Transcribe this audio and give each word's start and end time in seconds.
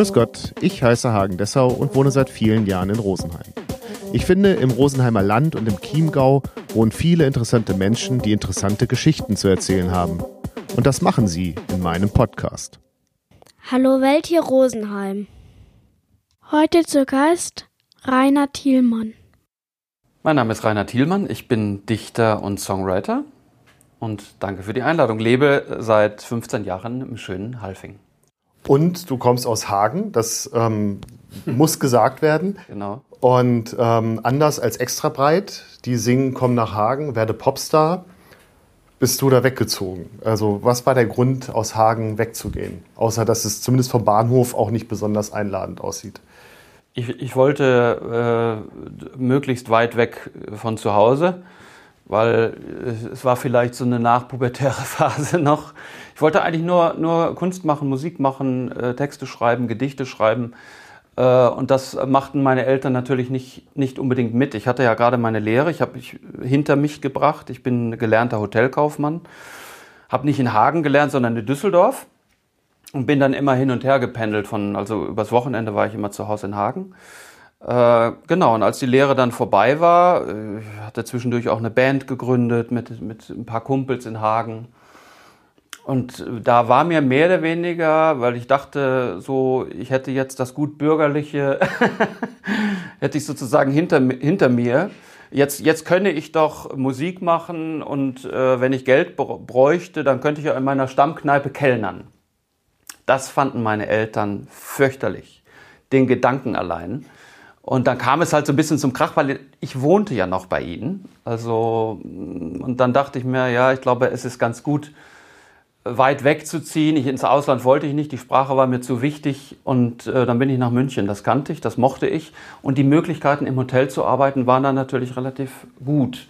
Grüß 0.00 0.14
Gott, 0.14 0.54
ich 0.62 0.82
heiße 0.82 1.12
Hagen 1.12 1.36
Dessau 1.36 1.68
und 1.68 1.94
wohne 1.94 2.10
seit 2.10 2.30
vielen 2.30 2.64
Jahren 2.64 2.88
in 2.88 2.98
Rosenheim. 2.98 3.52
Ich 4.14 4.24
finde, 4.24 4.54
im 4.54 4.70
Rosenheimer 4.70 5.20
Land 5.20 5.56
und 5.56 5.68
im 5.68 5.78
Chiemgau 5.78 6.42
wohnen 6.72 6.90
viele 6.90 7.26
interessante 7.26 7.74
Menschen, 7.74 8.18
die 8.18 8.32
interessante 8.32 8.86
Geschichten 8.86 9.36
zu 9.36 9.48
erzählen 9.48 9.90
haben. 9.90 10.24
Und 10.74 10.86
das 10.86 11.02
machen 11.02 11.28
sie 11.28 11.54
in 11.70 11.82
meinem 11.82 12.08
Podcast. 12.08 12.80
Hallo 13.70 14.00
Welt 14.00 14.26
hier 14.26 14.40
Rosenheim. 14.40 15.26
Heute 16.50 16.80
zu 16.84 17.04
Gast 17.04 17.68
Rainer 18.04 18.50
Thielmann. 18.50 19.12
Mein 20.22 20.36
Name 20.36 20.52
ist 20.52 20.64
Rainer 20.64 20.86
Thielmann, 20.86 21.28
ich 21.28 21.46
bin 21.46 21.84
Dichter 21.84 22.42
und 22.42 22.58
Songwriter 22.58 23.24
und 23.98 24.24
danke 24.40 24.62
für 24.62 24.72
die 24.72 24.80
Einladung. 24.80 25.18
Lebe 25.18 25.76
seit 25.80 26.22
15 26.22 26.64
Jahren 26.64 27.02
im 27.02 27.18
schönen 27.18 27.60
Halfing. 27.60 27.98
Und 28.66 29.10
du 29.10 29.16
kommst 29.16 29.46
aus 29.46 29.68
Hagen, 29.68 30.12
das 30.12 30.50
ähm, 30.54 31.00
muss 31.46 31.80
gesagt 31.80 32.22
werden. 32.22 32.58
Genau. 32.68 33.02
Und 33.20 33.76
ähm, 33.78 34.20
anders 34.22 34.58
als 34.58 34.78
extra 34.78 35.10
breit, 35.10 35.64
die 35.84 35.96
singen, 35.96 36.32
komm 36.34 36.54
nach 36.54 36.74
Hagen, 36.74 37.14
werde 37.14 37.34
Popstar, 37.34 38.04
bist 38.98 39.20
du 39.22 39.30
da 39.30 39.42
weggezogen. 39.42 40.10
Also 40.24 40.60
was 40.62 40.86
war 40.86 40.94
der 40.94 41.06
Grund, 41.06 41.54
aus 41.54 41.74
Hagen 41.74 42.18
wegzugehen? 42.18 42.82
Außer 42.96 43.24
dass 43.24 43.44
es 43.44 43.62
zumindest 43.62 43.90
vom 43.90 44.04
Bahnhof 44.04 44.54
auch 44.54 44.70
nicht 44.70 44.88
besonders 44.88 45.32
einladend 45.32 45.80
aussieht. 45.80 46.20
Ich, 46.92 47.08
ich 47.08 47.36
wollte 47.36 48.64
äh, 48.76 49.18
möglichst 49.18 49.70
weit 49.70 49.96
weg 49.96 50.30
von 50.54 50.76
zu 50.76 50.92
Hause, 50.92 51.42
weil 52.10 52.54
es 53.12 53.24
war 53.24 53.36
vielleicht 53.36 53.76
so 53.76 53.84
eine 53.84 54.00
nachpubertäre 54.00 54.72
Phase 54.72 55.38
noch. 55.38 55.72
Ich 56.14 56.20
wollte 56.20 56.42
eigentlich 56.42 56.64
nur, 56.64 56.94
nur 56.94 57.36
Kunst 57.36 57.64
machen, 57.64 57.88
Musik 57.88 58.18
machen, 58.18 58.72
äh, 58.72 58.94
Texte 58.94 59.26
schreiben, 59.26 59.68
Gedichte 59.68 60.04
schreiben. 60.04 60.52
Äh, 61.16 61.46
und 61.48 61.70
das 61.70 61.96
machten 62.06 62.42
meine 62.42 62.66
Eltern 62.66 62.92
natürlich 62.92 63.30
nicht, 63.30 63.76
nicht 63.76 64.00
unbedingt 64.00 64.34
mit. 64.34 64.56
Ich 64.56 64.66
hatte 64.66 64.82
ja 64.82 64.94
gerade 64.94 65.18
meine 65.18 65.38
Lehre, 65.38 65.70
ich 65.70 65.80
habe 65.80 65.92
mich 65.92 66.18
hinter 66.42 66.74
mich 66.74 67.00
gebracht. 67.00 67.48
Ich 67.48 67.62
bin 67.62 67.96
gelernter 67.96 68.40
Hotelkaufmann, 68.40 69.20
habe 70.08 70.26
nicht 70.26 70.40
in 70.40 70.52
Hagen 70.52 70.82
gelernt, 70.82 71.12
sondern 71.12 71.36
in 71.36 71.46
Düsseldorf 71.46 72.06
und 72.92 73.06
bin 73.06 73.20
dann 73.20 73.34
immer 73.34 73.54
hin 73.54 73.70
und 73.70 73.84
her 73.84 74.00
gependelt 74.00 74.48
von, 74.48 74.74
also 74.74 75.06
übers 75.06 75.30
Wochenende 75.30 75.76
war 75.76 75.86
ich 75.86 75.94
immer 75.94 76.10
zu 76.10 76.26
Hause 76.26 76.48
in 76.48 76.56
Hagen. 76.56 76.92
Äh, 77.60 78.12
genau, 78.26 78.54
und 78.54 78.62
als 78.62 78.78
die 78.78 78.86
Lehre 78.86 79.14
dann 79.14 79.32
vorbei 79.32 79.80
war, 79.80 80.26
äh, 80.26 80.62
hatte 80.84 81.04
zwischendurch 81.04 81.48
auch 81.48 81.58
eine 81.58 81.70
Band 81.70 82.06
gegründet 82.06 82.70
mit, 82.70 83.00
mit 83.02 83.28
ein 83.28 83.44
paar 83.44 83.62
Kumpels 83.62 84.06
in 84.06 84.20
Hagen. 84.20 84.68
Und 85.84 86.24
da 86.42 86.68
war 86.68 86.84
mir 86.84 87.00
mehr 87.00 87.26
oder 87.26 87.42
weniger, 87.42 88.20
weil 88.20 88.36
ich 88.36 88.46
dachte, 88.46 89.20
so, 89.20 89.66
ich 89.76 89.90
hätte 89.90 90.10
jetzt 90.10 90.38
das 90.40 90.54
gut 90.54 90.78
bürgerliche, 90.78 91.58
hätte 93.00 93.18
ich 93.18 93.26
sozusagen 93.26 93.72
hinter, 93.72 94.00
hinter 94.00 94.48
mir. 94.48 94.90
Jetzt, 95.30 95.60
jetzt 95.60 95.84
könne 95.84 96.10
ich 96.10 96.32
doch 96.32 96.76
Musik 96.76 97.22
machen 97.22 97.82
und 97.82 98.24
äh, 98.24 98.60
wenn 98.60 98.72
ich 98.72 98.84
Geld 98.84 99.16
bräuchte, 99.16 100.02
dann 100.02 100.20
könnte 100.20 100.40
ich 100.40 100.46
ja 100.46 100.56
in 100.56 100.64
meiner 100.64 100.88
Stammkneipe 100.88 101.50
kellnern. 101.50 102.08
Das 103.06 103.28
fanden 103.28 103.62
meine 103.62 103.86
Eltern 103.86 104.48
fürchterlich. 104.50 105.42
Den 105.92 106.06
Gedanken 106.06 106.56
allein. 106.56 107.06
Und 107.62 107.86
dann 107.86 107.98
kam 107.98 108.22
es 108.22 108.32
halt 108.32 108.46
so 108.46 108.52
ein 108.52 108.56
bisschen 108.56 108.78
zum 108.78 108.92
Krach, 108.92 109.16
weil 109.16 109.40
ich 109.60 109.80
wohnte 109.80 110.14
ja 110.14 110.26
noch 110.26 110.46
bei 110.46 110.62
ihnen. 110.62 111.08
Also, 111.24 112.00
und 112.02 112.76
dann 112.78 112.92
dachte 112.92 113.18
ich 113.18 113.24
mir, 113.24 113.50
ja, 113.50 113.72
ich 113.72 113.80
glaube, 113.80 114.10
es 114.10 114.24
ist 114.24 114.38
ganz 114.38 114.62
gut, 114.62 114.92
weit 115.84 116.24
wegzuziehen. 116.24 116.96
Ich, 116.96 117.06
ins 117.06 117.24
Ausland 117.24 117.64
wollte 117.64 117.86
ich 117.86 117.94
nicht, 117.94 118.12
die 118.12 118.18
Sprache 118.18 118.56
war 118.56 118.66
mir 118.66 118.80
zu 118.80 119.02
wichtig 119.02 119.56
und 119.64 120.06
äh, 120.06 120.26
dann 120.26 120.38
bin 120.38 120.50
ich 120.50 120.58
nach 120.58 120.70
München. 120.70 121.06
Das 121.06 121.24
kannte 121.24 121.52
ich, 121.52 121.60
das 121.60 121.78
mochte 121.78 122.06
ich. 122.06 122.32
Und 122.62 122.76
die 122.76 122.84
Möglichkeiten 122.84 123.46
im 123.46 123.56
Hotel 123.56 123.88
zu 123.88 124.04
arbeiten 124.04 124.46
waren 124.46 124.62
dann 124.62 124.74
natürlich 124.74 125.16
relativ 125.16 125.66
gut. 125.84 126.28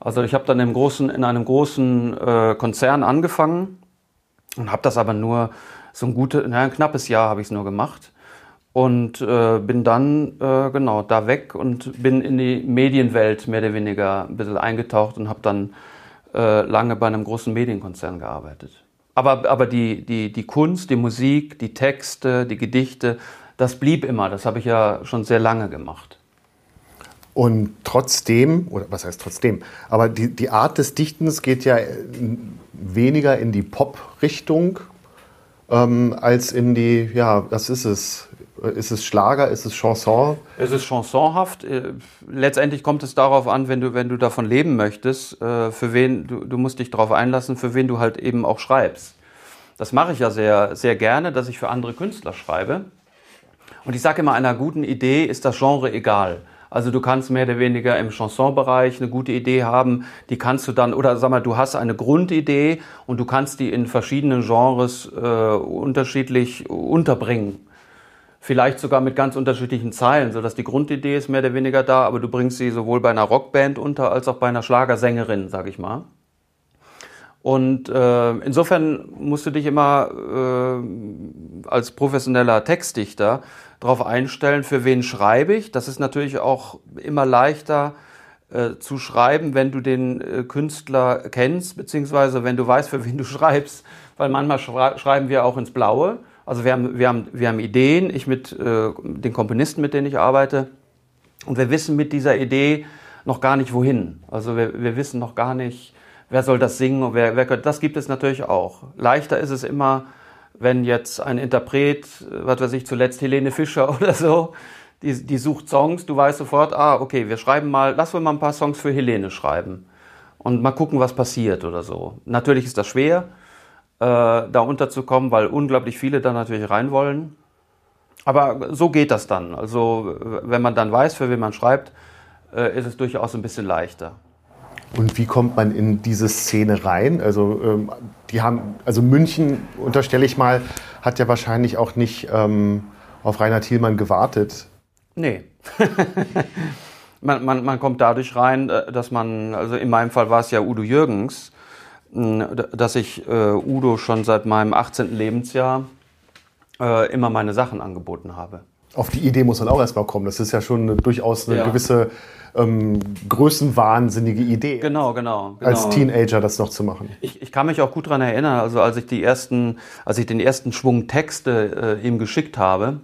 Also 0.00 0.22
ich 0.22 0.34
habe 0.34 0.44
dann 0.44 0.60
im 0.60 0.74
großen, 0.74 1.08
in 1.08 1.24
einem 1.24 1.44
großen 1.44 2.18
äh, 2.18 2.54
Konzern 2.56 3.02
angefangen 3.02 3.78
und 4.56 4.70
habe 4.70 4.82
das 4.82 4.98
aber 4.98 5.14
nur 5.14 5.50
so 5.94 6.06
ein 6.06 6.14
gutes, 6.14 6.46
naja, 6.46 6.64
ein 6.64 6.72
knappes 6.72 7.08
Jahr 7.08 7.30
habe 7.30 7.40
ich 7.40 7.46
es 7.46 7.50
nur 7.50 7.64
gemacht. 7.64 8.12
Und 8.74 9.20
äh, 9.22 9.60
bin 9.60 9.84
dann 9.84 10.32
äh, 10.40 10.70
genau 10.70 11.02
da 11.02 11.26
weg 11.26 11.54
und 11.54 12.02
bin 12.02 12.20
in 12.20 12.36
die 12.36 12.62
Medienwelt 12.66 13.48
mehr 13.48 13.60
oder 13.60 13.72
weniger 13.72 14.26
ein 14.28 14.36
bisschen 14.36 14.58
eingetaucht 14.58 15.16
und 15.16 15.28
habe 15.28 15.38
dann 15.42 15.74
äh, 16.34 16.62
lange 16.62 16.96
bei 16.96 17.06
einem 17.06 17.24
großen 17.24 17.52
Medienkonzern 17.54 18.18
gearbeitet. 18.18 18.84
Aber, 19.14 19.48
aber 19.48 19.66
die, 19.66 20.04
die, 20.04 20.32
die 20.32 20.42
Kunst, 20.44 20.90
die 20.90 20.96
Musik, 20.96 21.58
die 21.60 21.72
Texte, 21.72 22.46
die 22.46 22.56
Gedichte, 22.56 23.18
das 23.56 23.76
blieb 23.76 24.04
immer. 24.04 24.28
Das 24.28 24.44
habe 24.44 24.58
ich 24.58 24.64
ja 24.64 25.00
schon 25.04 25.22
sehr 25.22 25.38
lange 25.38 25.68
gemacht. 25.68 26.18
Und 27.32 27.74
trotzdem, 27.82 28.68
oder 28.70 28.86
was 28.90 29.04
heißt 29.04 29.20
trotzdem, 29.20 29.62
aber 29.88 30.08
die, 30.08 30.34
die 30.34 30.50
Art 30.50 30.78
des 30.78 30.94
Dichtens 30.94 31.42
geht 31.42 31.64
ja 31.64 31.78
weniger 32.72 33.38
in 33.38 33.50
die 33.50 33.62
Pop-Richtung 33.62 34.78
ähm, 35.68 36.14
als 36.20 36.52
in 36.52 36.74
die, 36.74 37.10
ja, 37.12 37.50
was 37.50 37.70
ist 37.70 37.84
es? 37.84 38.28
Ist 38.70 38.90
es 38.90 39.04
Schlager, 39.04 39.48
ist 39.48 39.64
es 39.66 39.74
Chanson? 39.74 40.38
Es 40.58 40.70
ist 40.70 40.84
chansonhaft. 40.86 41.64
Äh, 41.64 41.92
letztendlich 42.26 42.82
kommt 42.82 43.02
es 43.02 43.14
darauf 43.14 43.48
an, 43.48 43.68
wenn 43.68 43.80
du, 43.80 43.94
wenn 43.94 44.08
du 44.08 44.16
davon 44.16 44.46
leben 44.46 44.76
möchtest, 44.76 45.40
äh, 45.42 45.70
für 45.70 45.92
wen, 45.92 46.26
du, 46.26 46.44
du 46.44 46.58
musst 46.58 46.78
dich 46.78 46.90
darauf 46.90 47.12
einlassen, 47.12 47.56
für 47.56 47.74
wen 47.74 47.88
du 47.88 47.98
halt 47.98 48.16
eben 48.16 48.44
auch 48.44 48.58
schreibst. 48.58 49.14
Das 49.76 49.92
mache 49.92 50.12
ich 50.12 50.20
ja 50.20 50.30
sehr, 50.30 50.76
sehr 50.76 50.96
gerne, 50.96 51.32
dass 51.32 51.48
ich 51.48 51.58
für 51.58 51.68
andere 51.68 51.92
Künstler 51.92 52.32
schreibe. 52.32 52.84
Und 53.84 53.94
ich 53.94 54.02
sage 54.02 54.22
immer, 54.22 54.32
einer 54.32 54.54
guten 54.54 54.84
Idee 54.84 55.24
ist 55.24 55.44
das 55.44 55.58
Genre 55.58 55.92
egal. 55.92 56.38
Also 56.70 56.90
du 56.90 57.00
kannst 57.00 57.30
mehr 57.30 57.44
oder 57.44 57.58
weniger 57.58 57.96
im 57.98 58.10
Chansonbereich 58.10 59.00
eine 59.00 59.08
gute 59.08 59.30
Idee 59.30 59.62
haben, 59.62 60.06
die 60.28 60.38
kannst 60.38 60.66
du 60.66 60.72
dann, 60.72 60.92
oder 60.92 61.16
sag 61.16 61.30
mal, 61.30 61.40
du 61.40 61.56
hast 61.56 61.76
eine 61.76 61.94
Grundidee 61.94 62.80
und 63.06 63.20
du 63.20 63.24
kannst 63.24 63.60
die 63.60 63.72
in 63.72 63.86
verschiedenen 63.86 64.42
Genres 64.42 65.06
äh, 65.06 65.20
unterschiedlich 65.20 66.68
unterbringen. 66.68 67.64
Vielleicht 68.46 68.78
sogar 68.78 69.00
mit 69.00 69.16
ganz 69.16 69.36
unterschiedlichen 69.36 69.90
Zeilen, 69.90 70.32
so 70.32 70.42
dass 70.42 70.54
die 70.54 70.64
Grundidee 70.64 71.16
ist 71.16 71.30
mehr 71.30 71.40
oder 71.40 71.54
weniger 71.54 71.82
da, 71.82 72.04
aber 72.04 72.20
du 72.20 72.28
bringst 72.28 72.58
sie 72.58 72.70
sowohl 72.70 73.00
bei 73.00 73.08
einer 73.08 73.22
Rockband 73.22 73.78
unter 73.78 74.12
als 74.12 74.28
auch 74.28 74.36
bei 74.36 74.48
einer 74.48 74.62
Schlagersängerin, 74.62 75.48
sag 75.48 75.66
ich 75.66 75.78
mal. 75.78 76.04
Und 77.40 77.88
äh, 77.88 78.32
insofern 78.32 79.08
musst 79.18 79.46
du 79.46 79.50
dich 79.50 79.64
immer 79.64 80.10
äh, 80.12 81.68
als 81.68 81.92
professioneller 81.92 82.64
Textdichter 82.64 83.40
darauf 83.80 84.04
einstellen, 84.04 84.62
für 84.62 84.84
wen 84.84 85.02
schreibe 85.02 85.54
ich. 85.54 85.72
Das 85.72 85.88
ist 85.88 85.98
natürlich 85.98 86.38
auch 86.38 86.80
immer 86.96 87.24
leichter 87.24 87.94
äh, 88.50 88.72
zu 88.78 88.98
schreiben, 88.98 89.54
wenn 89.54 89.72
du 89.72 89.80
den 89.80 90.20
äh, 90.20 90.42
Künstler 90.42 91.30
kennst, 91.30 91.78
beziehungsweise 91.78 92.44
wenn 92.44 92.58
du 92.58 92.66
weißt, 92.66 92.90
für 92.90 93.06
wen 93.06 93.16
du 93.16 93.24
schreibst, 93.24 93.86
weil 94.18 94.28
manchmal 94.28 94.58
schreiben 94.58 95.30
wir 95.30 95.46
auch 95.46 95.56
ins 95.56 95.70
Blaue. 95.70 96.18
Also 96.46 96.64
wir 96.64 96.72
haben, 96.72 96.98
wir 96.98 97.08
haben, 97.08 97.28
wir 97.32 97.48
haben 97.48 97.60
Ideen, 97.60 98.14
ich 98.14 98.26
mit 98.26 98.52
äh, 98.52 98.90
den 99.02 99.32
Komponisten, 99.32 99.80
mit 99.80 99.94
denen 99.94 100.06
ich 100.06 100.18
arbeite, 100.18 100.68
und 101.46 101.58
wir 101.58 101.70
wissen 101.70 101.96
mit 101.96 102.12
dieser 102.12 102.36
Idee 102.36 102.86
noch 103.24 103.40
gar 103.40 103.56
nicht 103.56 103.72
wohin. 103.72 104.22
Also 104.30 104.56
wir, 104.56 104.82
wir 104.82 104.96
wissen 104.96 105.20
noch 105.20 105.34
gar 105.34 105.54
nicht, 105.54 105.94
wer 106.30 106.42
soll 106.42 106.58
das 106.58 106.78
singen 106.78 107.02
und 107.02 107.14
wer, 107.14 107.36
wer 107.36 107.46
könnte, 107.46 107.62
das 107.62 107.80
gibt 107.80 107.96
es 107.96 108.08
natürlich 108.08 108.44
auch. 108.44 108.84
Leichter 108.96 109.38
ist 109.38 109.50
es 109.50 109.64
immer, 109.64 110.06
wenn 110.58 110.84
jetzt 110.84 111.20
ein 111.20 111.38
Interpret, 111.38 112.06
was 112.30 112.60
weiß 112.60 112.72
ich, 112.74 112.86
zuletzt 112.86 113.20
Helene 113.20 113.50
Fischer 113.50 113.88
oder 114.00 114.14
so, 114.14 114.52
die, 115.02 115.26
die 115.26 115.38
sucht 115.38 115.68
Songs, 115.68 116.06
du 116.06 116.16
weißt 116.16 116.38
sofort, 116.38 116.72
ah, 116.72 117.00
okay, 117.00 117.28
wir 117.28 117.36
schreiben 117.36 117.70
mal, 117.70 117.94
lass 117.96 118.14
wir 118.14 118.20
mal 118.20 118.30
ein 118.30 118.38
paar 118.38 118.52
Songs 118.52 118.80
für 118.80 118.92
Helene 118.92 119.30
schreiben 119.30 119.86
und 120.38 120.62
mal 120.62 120.72
gucken, 120.72 121.00
was 121.00 121.14
passiert 121.14 121.64
oder 121.64 121.82
so. 121.82 122.18
Natürlich 122.24 122.64
ist 122.64 122.78
das 122.78 122.86
schwer, 122.86 123.28
äh, 124.00 124.06
da 124.06 124.60
unterzukommen, 124.60 125.30
weil 125.30 125.46
unglaublich 125.46 125.98
viele 125.98 126.20
da 126.20 126.32
natürlich 126.32 126.68
rein 126.68 126.90
wollen. 126.90 127.36
Aber 128.24 128.74
so 128.74 128.90
geht 128.90 129.10
das 129.10 129.26
dann. 129.26 129.54
Also, 129.54 130.16
wenn 130.42 130.62
man 130.62 130.74
dann 130.74 130.90
weiß, 130.90 131.14
für 131.14 131.28
wen 131.30 131.40
man 131.40 131.52
schreibt, 131.52 131.92
äh, 132.54 132.78
ist 132.78 132.86
es 132.86 132.96
durchaus 132.96 133.34
ein 133.34 133.42
bisschen 133.42 133.66
leichter. 133.66 134.12
Und 134.96 135.18
wie 135.18 135.26
kommt 135.26 135.56
man 135.56 135.74
in 135.74 136.02
diese 136.02 136.28
Szene 136.28 136.84
rein? 136.84 137.20
Also, 137.20 137.60
ähm, 137.62 137.92
die 138.30 138.40
haben, 138.40 138.76
also 138.84 139.02
München, 139.02 139.66
unterstelle 139.76 140.24
ich 140.24 140.38
mal, 140.38 140.62
hat 141.02 141.18
ja 141.18 141.28
wahrscheinlich 141.28 141.76
auch 141.76 141.96
nicht 141.96 142.28
ähm, 142.32 142.84
auf 143.22 143.40
Rainer 143.40 143.60
Thielmann 143.60 143.96
gewartet. 143.96 144.66
Nee. 145.16 145.44
man, 147.20 147.44
man, 147.44 147.64
man 147.64 147.80
kommt 147.80 148.00
dadurch 148.00 148.36
rein, 148.36 148.70
äh, 148.70 148.90
dass 148.90 149.10
man, 149.10 149.54
also 149.54 149.76
in 149.76 149.90
meinem 149.90 150.10
Fall 150.10 150.30
war 150.30 150.40
es 150.40 150.50
ja 150.50 150.60
Udo 150.60 150.82
Jürgens, 150.82 151.52
dass 152.14 152.94
ich 152.94 153.26
äh, 153.28 153.52
Udo 153.52 153.96
schon 153.96 154.24
seit 154.24 154.46
meinem 154.46 154.72
18. 154.72 155.16
Lebensjahr 155.16 155.84
äh, 156.80 157.12
immer 157.12 157.30
meine 157.30 157.54
Sachen 157.54 157.80
angeboten 157.80 158.36
habe. 158.36 158.60
Auf 158.94 159.10
die 159.10 159.20
Idee 159.20 159.42
muss 159.42 159.58
man 159.58 159.68
auch 159.68 159.80
erstmal 159.80 160.04
kommen. 160.06 160.24
Das 160.24 160.38
ist 160.38 160.52
ja 160.52 160.60
schon 160.60 160.82
eine, 160.82 160.96
durchaus 160.96 161.48
eine 161.48 161.58
ja. 161.58 161.64
gewisse 161.64 162.10
ähm, 162.54 163.00
größenwahnsinnige 163.28 164.42
Idee. 164.42 164.78
Genau, 164.78 165.12
genau, 165.12 165.56
genau, 165.58 165.68
Als 165.68 165.88
Teenager 165.88 166.40
das 166.40 166.58
noch 166.58 166.68
zu 166.68 166.84
machen. 166.84 167.10
Ich, 167.20 167.42
ich 167.42 167.50
kann 167.50 167.66
mich 167.66 167.80
auch 167.80 167.90
gut 167.90 168.06
daran 168.06 168.20
erinnern, 168.20 168.60
also 168.60 168.80
als 168.80 168.96
ich 168.96 169.06
die 169.06 169.22
ersten, 169.22 169.78
als 170.04 170.18
ich 170.18 170.26
den 170.26 170.38
ersten 170.38 170.72
Schwung 170.72 171.08
Texte 171.08 171.98
äh, 172.02 172.06
ihm 172.06 172.18
geschickt 172.18 172.56
habe, 172.56 173.00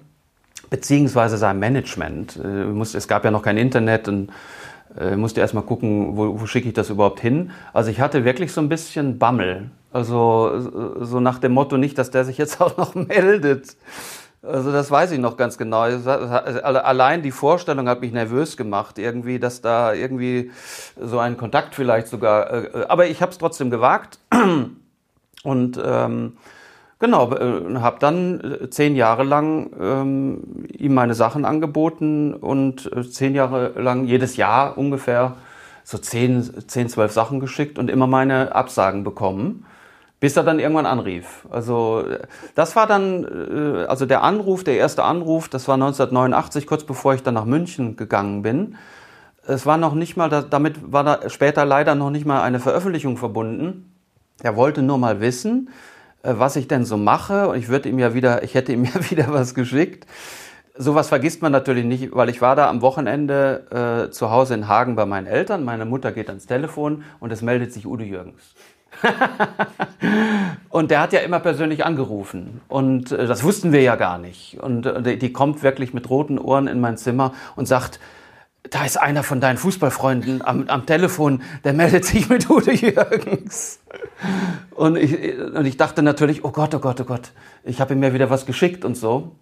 beziehungsweise 0.68 1.36
sein 1.36 1.58
Management. 1.58 2.38
Äh, 2.42 2.96
es 2.96 3.08
gab 3.08 3.24
ja 3.24 3.32
noch 3.32 3.42
kein 3.42 3.56
Internet 3.56 4.06
und 4.06 4.30
äh, 4.98 5.16
musste 5.16 5.40
erstmal 5.40 5.64
gucken, 5.64 6.16
wo, 6.16 6.40
wo 6.40 6.46
schicke 6.46 6.68
ich 6.68 6.74
das 6.74 6.90
überhaupt 6.90 7.20
hin. 7.20 7.50
Also 7.72 7.90
ich 7.90 8.00
hatte 8.00 8.24
wirklich 8.24 8.52
so 8.52 8.60
ein 8.60 8.68
bisschen 8.68 9.18
Bammel. 9.18 9.70
Also 9.92 10.96
so 11.00 11.20
nach 11.20 11.38
dem 11.38 11.52
Motto 11.52 11.76
nicht, 11.76 11.98
dass 11.98 12.10
der 12.10 12.24
sich 12.24 12.38
jetzt 12.38 12.60
auch 12.62 12.76
noch 12.76 12.94
meldet. 12.94 13.76
Also 14.42 14.72
das 14.72 14.90
weiß 14.90 15.10
ich 15.12 15.18
noch 15.18 15.36
ganz 15.36 15.58
genau. 15.58 15.80
Allein 15.82 17.22
die 17.22 17.30
Vorstellung 17.30 17.88
hat 17.88 18.00
mich 18.00 18.12
nervös 18.12 18.56
gemacht, 18.56 18.98
irgendwie, 18.98 19.38
dass 19.38 19.60
da 19.60 19.92
irgendwie 19.92 20.50
so 20.98 21.18
ein 21.18 21.36
Kontakt 21.36 21.74
vielleicht 21.74 22.06
sogar. 22.06 22.50
Äh, 22.50 22.86
aber 22.88 23.06
ich 23.06 23.20
habe 23.20 23.32
es 23.32 23.38
trotzdem 23.38 23.70
gewagt 23.70 24.18
und 25.42 25.80
ähm, 25.84 26.36
genau 27.00 27.32
äh, 27.32 27.76
habe 27.78 27.96
dann 27.98 28.40
äh, 28.40 28.70
zehn 28.70 28.94
Jahre 28.94 29.24
lang 29.24 29.70
ähm, 29.80 30.66
ihm 30.78 30.94
meine 30.94 31.14
Sachen 31.14 31.44
angeboten 31.44 32.34
und 32.34 32.90
äh, 32.94 33.08
zehn 33.08 33.34
Jahre 33.34 33.72
lang 33.80 34.04
jedes 34.04 34.36
Jahr 34.36 34.78
ungefähr 34.78 35.34
so 35.82 35.98
zehn, 35.98 36.68
zehn, 36.68 36.88
zwölf 36.88 37.10
Sachen 37.10 37.40
geschickt 37.40 37.78
und 37.78 37.90
immer 37.90 38.06
meine 38.06 38.54
Absagen 38.54 39.02
bekommen 39.02 39.64
bis 40.20 40.36
er 40.36 40.44
dann 40.44 40.58
irgendwann 40.58 40.84
anrief. 40.84 41.46
Also 41.50 42.04
das 42.54 42.76
war 42.76 42.86
dann, 42.86 43.24
äh, 43.24 43.86
also 43.86 44.04
der 44.04 44.22
Anruf, 44.22 44.64
der 44.64 44.76
erste 44.76 45.02
Anruf, 45.02 45.48
das 45.48 45.66
war 45.66 45.76
1989, 45.76 46.66
kurz 46.66 46.84
bevor 46.84 47.14
ich 47.14 47.22
dann 47.22 47.32
nach 47.32 47.46
München 47.46 47.96
gegangen 47.96 48.42
bin. 48.42 48.76
Es 49.46 49.64
war 49.64 49.78
noch 49.78 49.94
nicht 49.94 50.18
mal, 50.18 50.28
damit 50.28 50.92
war 50.92 51.04
da 51.04 51.30
später 51.30 51.64
leider 51.64 51.94
noch 51.94 52.10
nicht 52.10 52.26
mal 52.26 52.42
eine 52.42 52.60
Veröffentlichung 52.60 53.16
verbunden. 53.16 53.94
Er 54.42 54.56
wollte 54.56 54.82
nur 54.82 54.98
mal 54.98 55.22
wissen, 55.22 55.68
äh, 55.68 55.99
was 56.22 56.56
ich 56.56 56.68
denn 56.68 56.84
so 56.84 56.96
mache. 56.96 57.48
Und 57.48 57.58
ich 57.58 57.68
würde 57.68 57.88
ihm 57.88 57.98
ja 57.98 58.14
wieder, 58.14 58.42
ich 58.42 58.54
hätte 58.54 58.72
ihm 58.72 58.84
ja 58.94 59.10
wieder 59.10 59.32
was 59.32 59.54
geschickt. 59.54 60.06
Sowas 60.76 61.08
vergisst 61.08 61.42
man 61.42 61.52
natürlich 61.52 61.84
nicht, 61.84 62.14
weil 62.14 62.28
ich 62.30 62.40
war 62.40 62.56
da 62.56 62.70
am 62.70 62.80
Wochenende 62.80 64.06
äh, 64.08 64.10
zu 64.10 64.30
Hause 64.30 64.54
in 64.54 64.68
Hagen 64.68 64.96
bei 64.96 65.04
meinen 65.04 65.26
Eltern. 65.26 65.64
Meine 65.64 65.84
Mutter 65.84 66.12
geht 66.12 66.28
ans 66.28 66.46
Telefon 66.46 67.04
und 67.18 67.32
es 67.32 67.42
meldet 67.42 67.72
sich 67.72 67.86
Udo 67.86 68.02
Jürgens. 68.02 68.54
und 70.70 70.90
der 70.90 71.00
hat 71.00 71.12
ja 71.12 71.20
immer 71.20 71.40
persönlich 71.40 71.84
angerufen. 71.84 72.60
Und 72.68 73.12
äh, 73.12 73.26
das 73.26 73.42
wussten 73.42 73.72
wir 73.72 73.82
ja 73.82 73.96
gar 73.96 74.18
nicht. 74.18 74.58
Und 74.60 74.86
äh, 74.86 75.16
die 75.16 75.32
kommt 75.32 75.62
wirklich 75.62 75.92
mit 75.92 76.08
roten 76.08 76.38
Ohren 76.38 76.66
in 76.66 76.80
mein 76.80 76.96
Zimmer 76.96 77.34
und 77.56 77.66
sagt, 77.66 78.00
da 78.68 78.84
ist 78.84 78.98
einer 78.98 79.22
von 79.22 79.40
deinen 79.40 79.56
Fußballfreunden 79.56 80.42
am, 80.44 80.68
am 80.68 80.84
Telefon, 80.84 81.42
der 81.64 81.72
meldet 81.72 82.04
sich 82.04 82.28
mit 82.28 82.48
Udo 82.50 82.70
Jürgens. 82.70 83.80
Und 84.70 84.96
ich, 84.96 85.38
und 85.38 85.64
ich 85.64 85.76
dachte 85.76 86.02
natürlich, 86.02 86.44
oh 86.44 86.50
Gott, 86.50 86.74
oh 86.74 86.78
Gott, 86.78 87.00
oh 87.00 87.04
Gott, 87.04 87.32
ich 87.64 87.80
habe 87.80 87.94
ihm 87.94 88.02
ja 88.02 88.12
wieder 88.12 88.30
was 88.30 88.46
geschickt 88.46 88.84
und 88.84 88.96
so. 88.96 89.36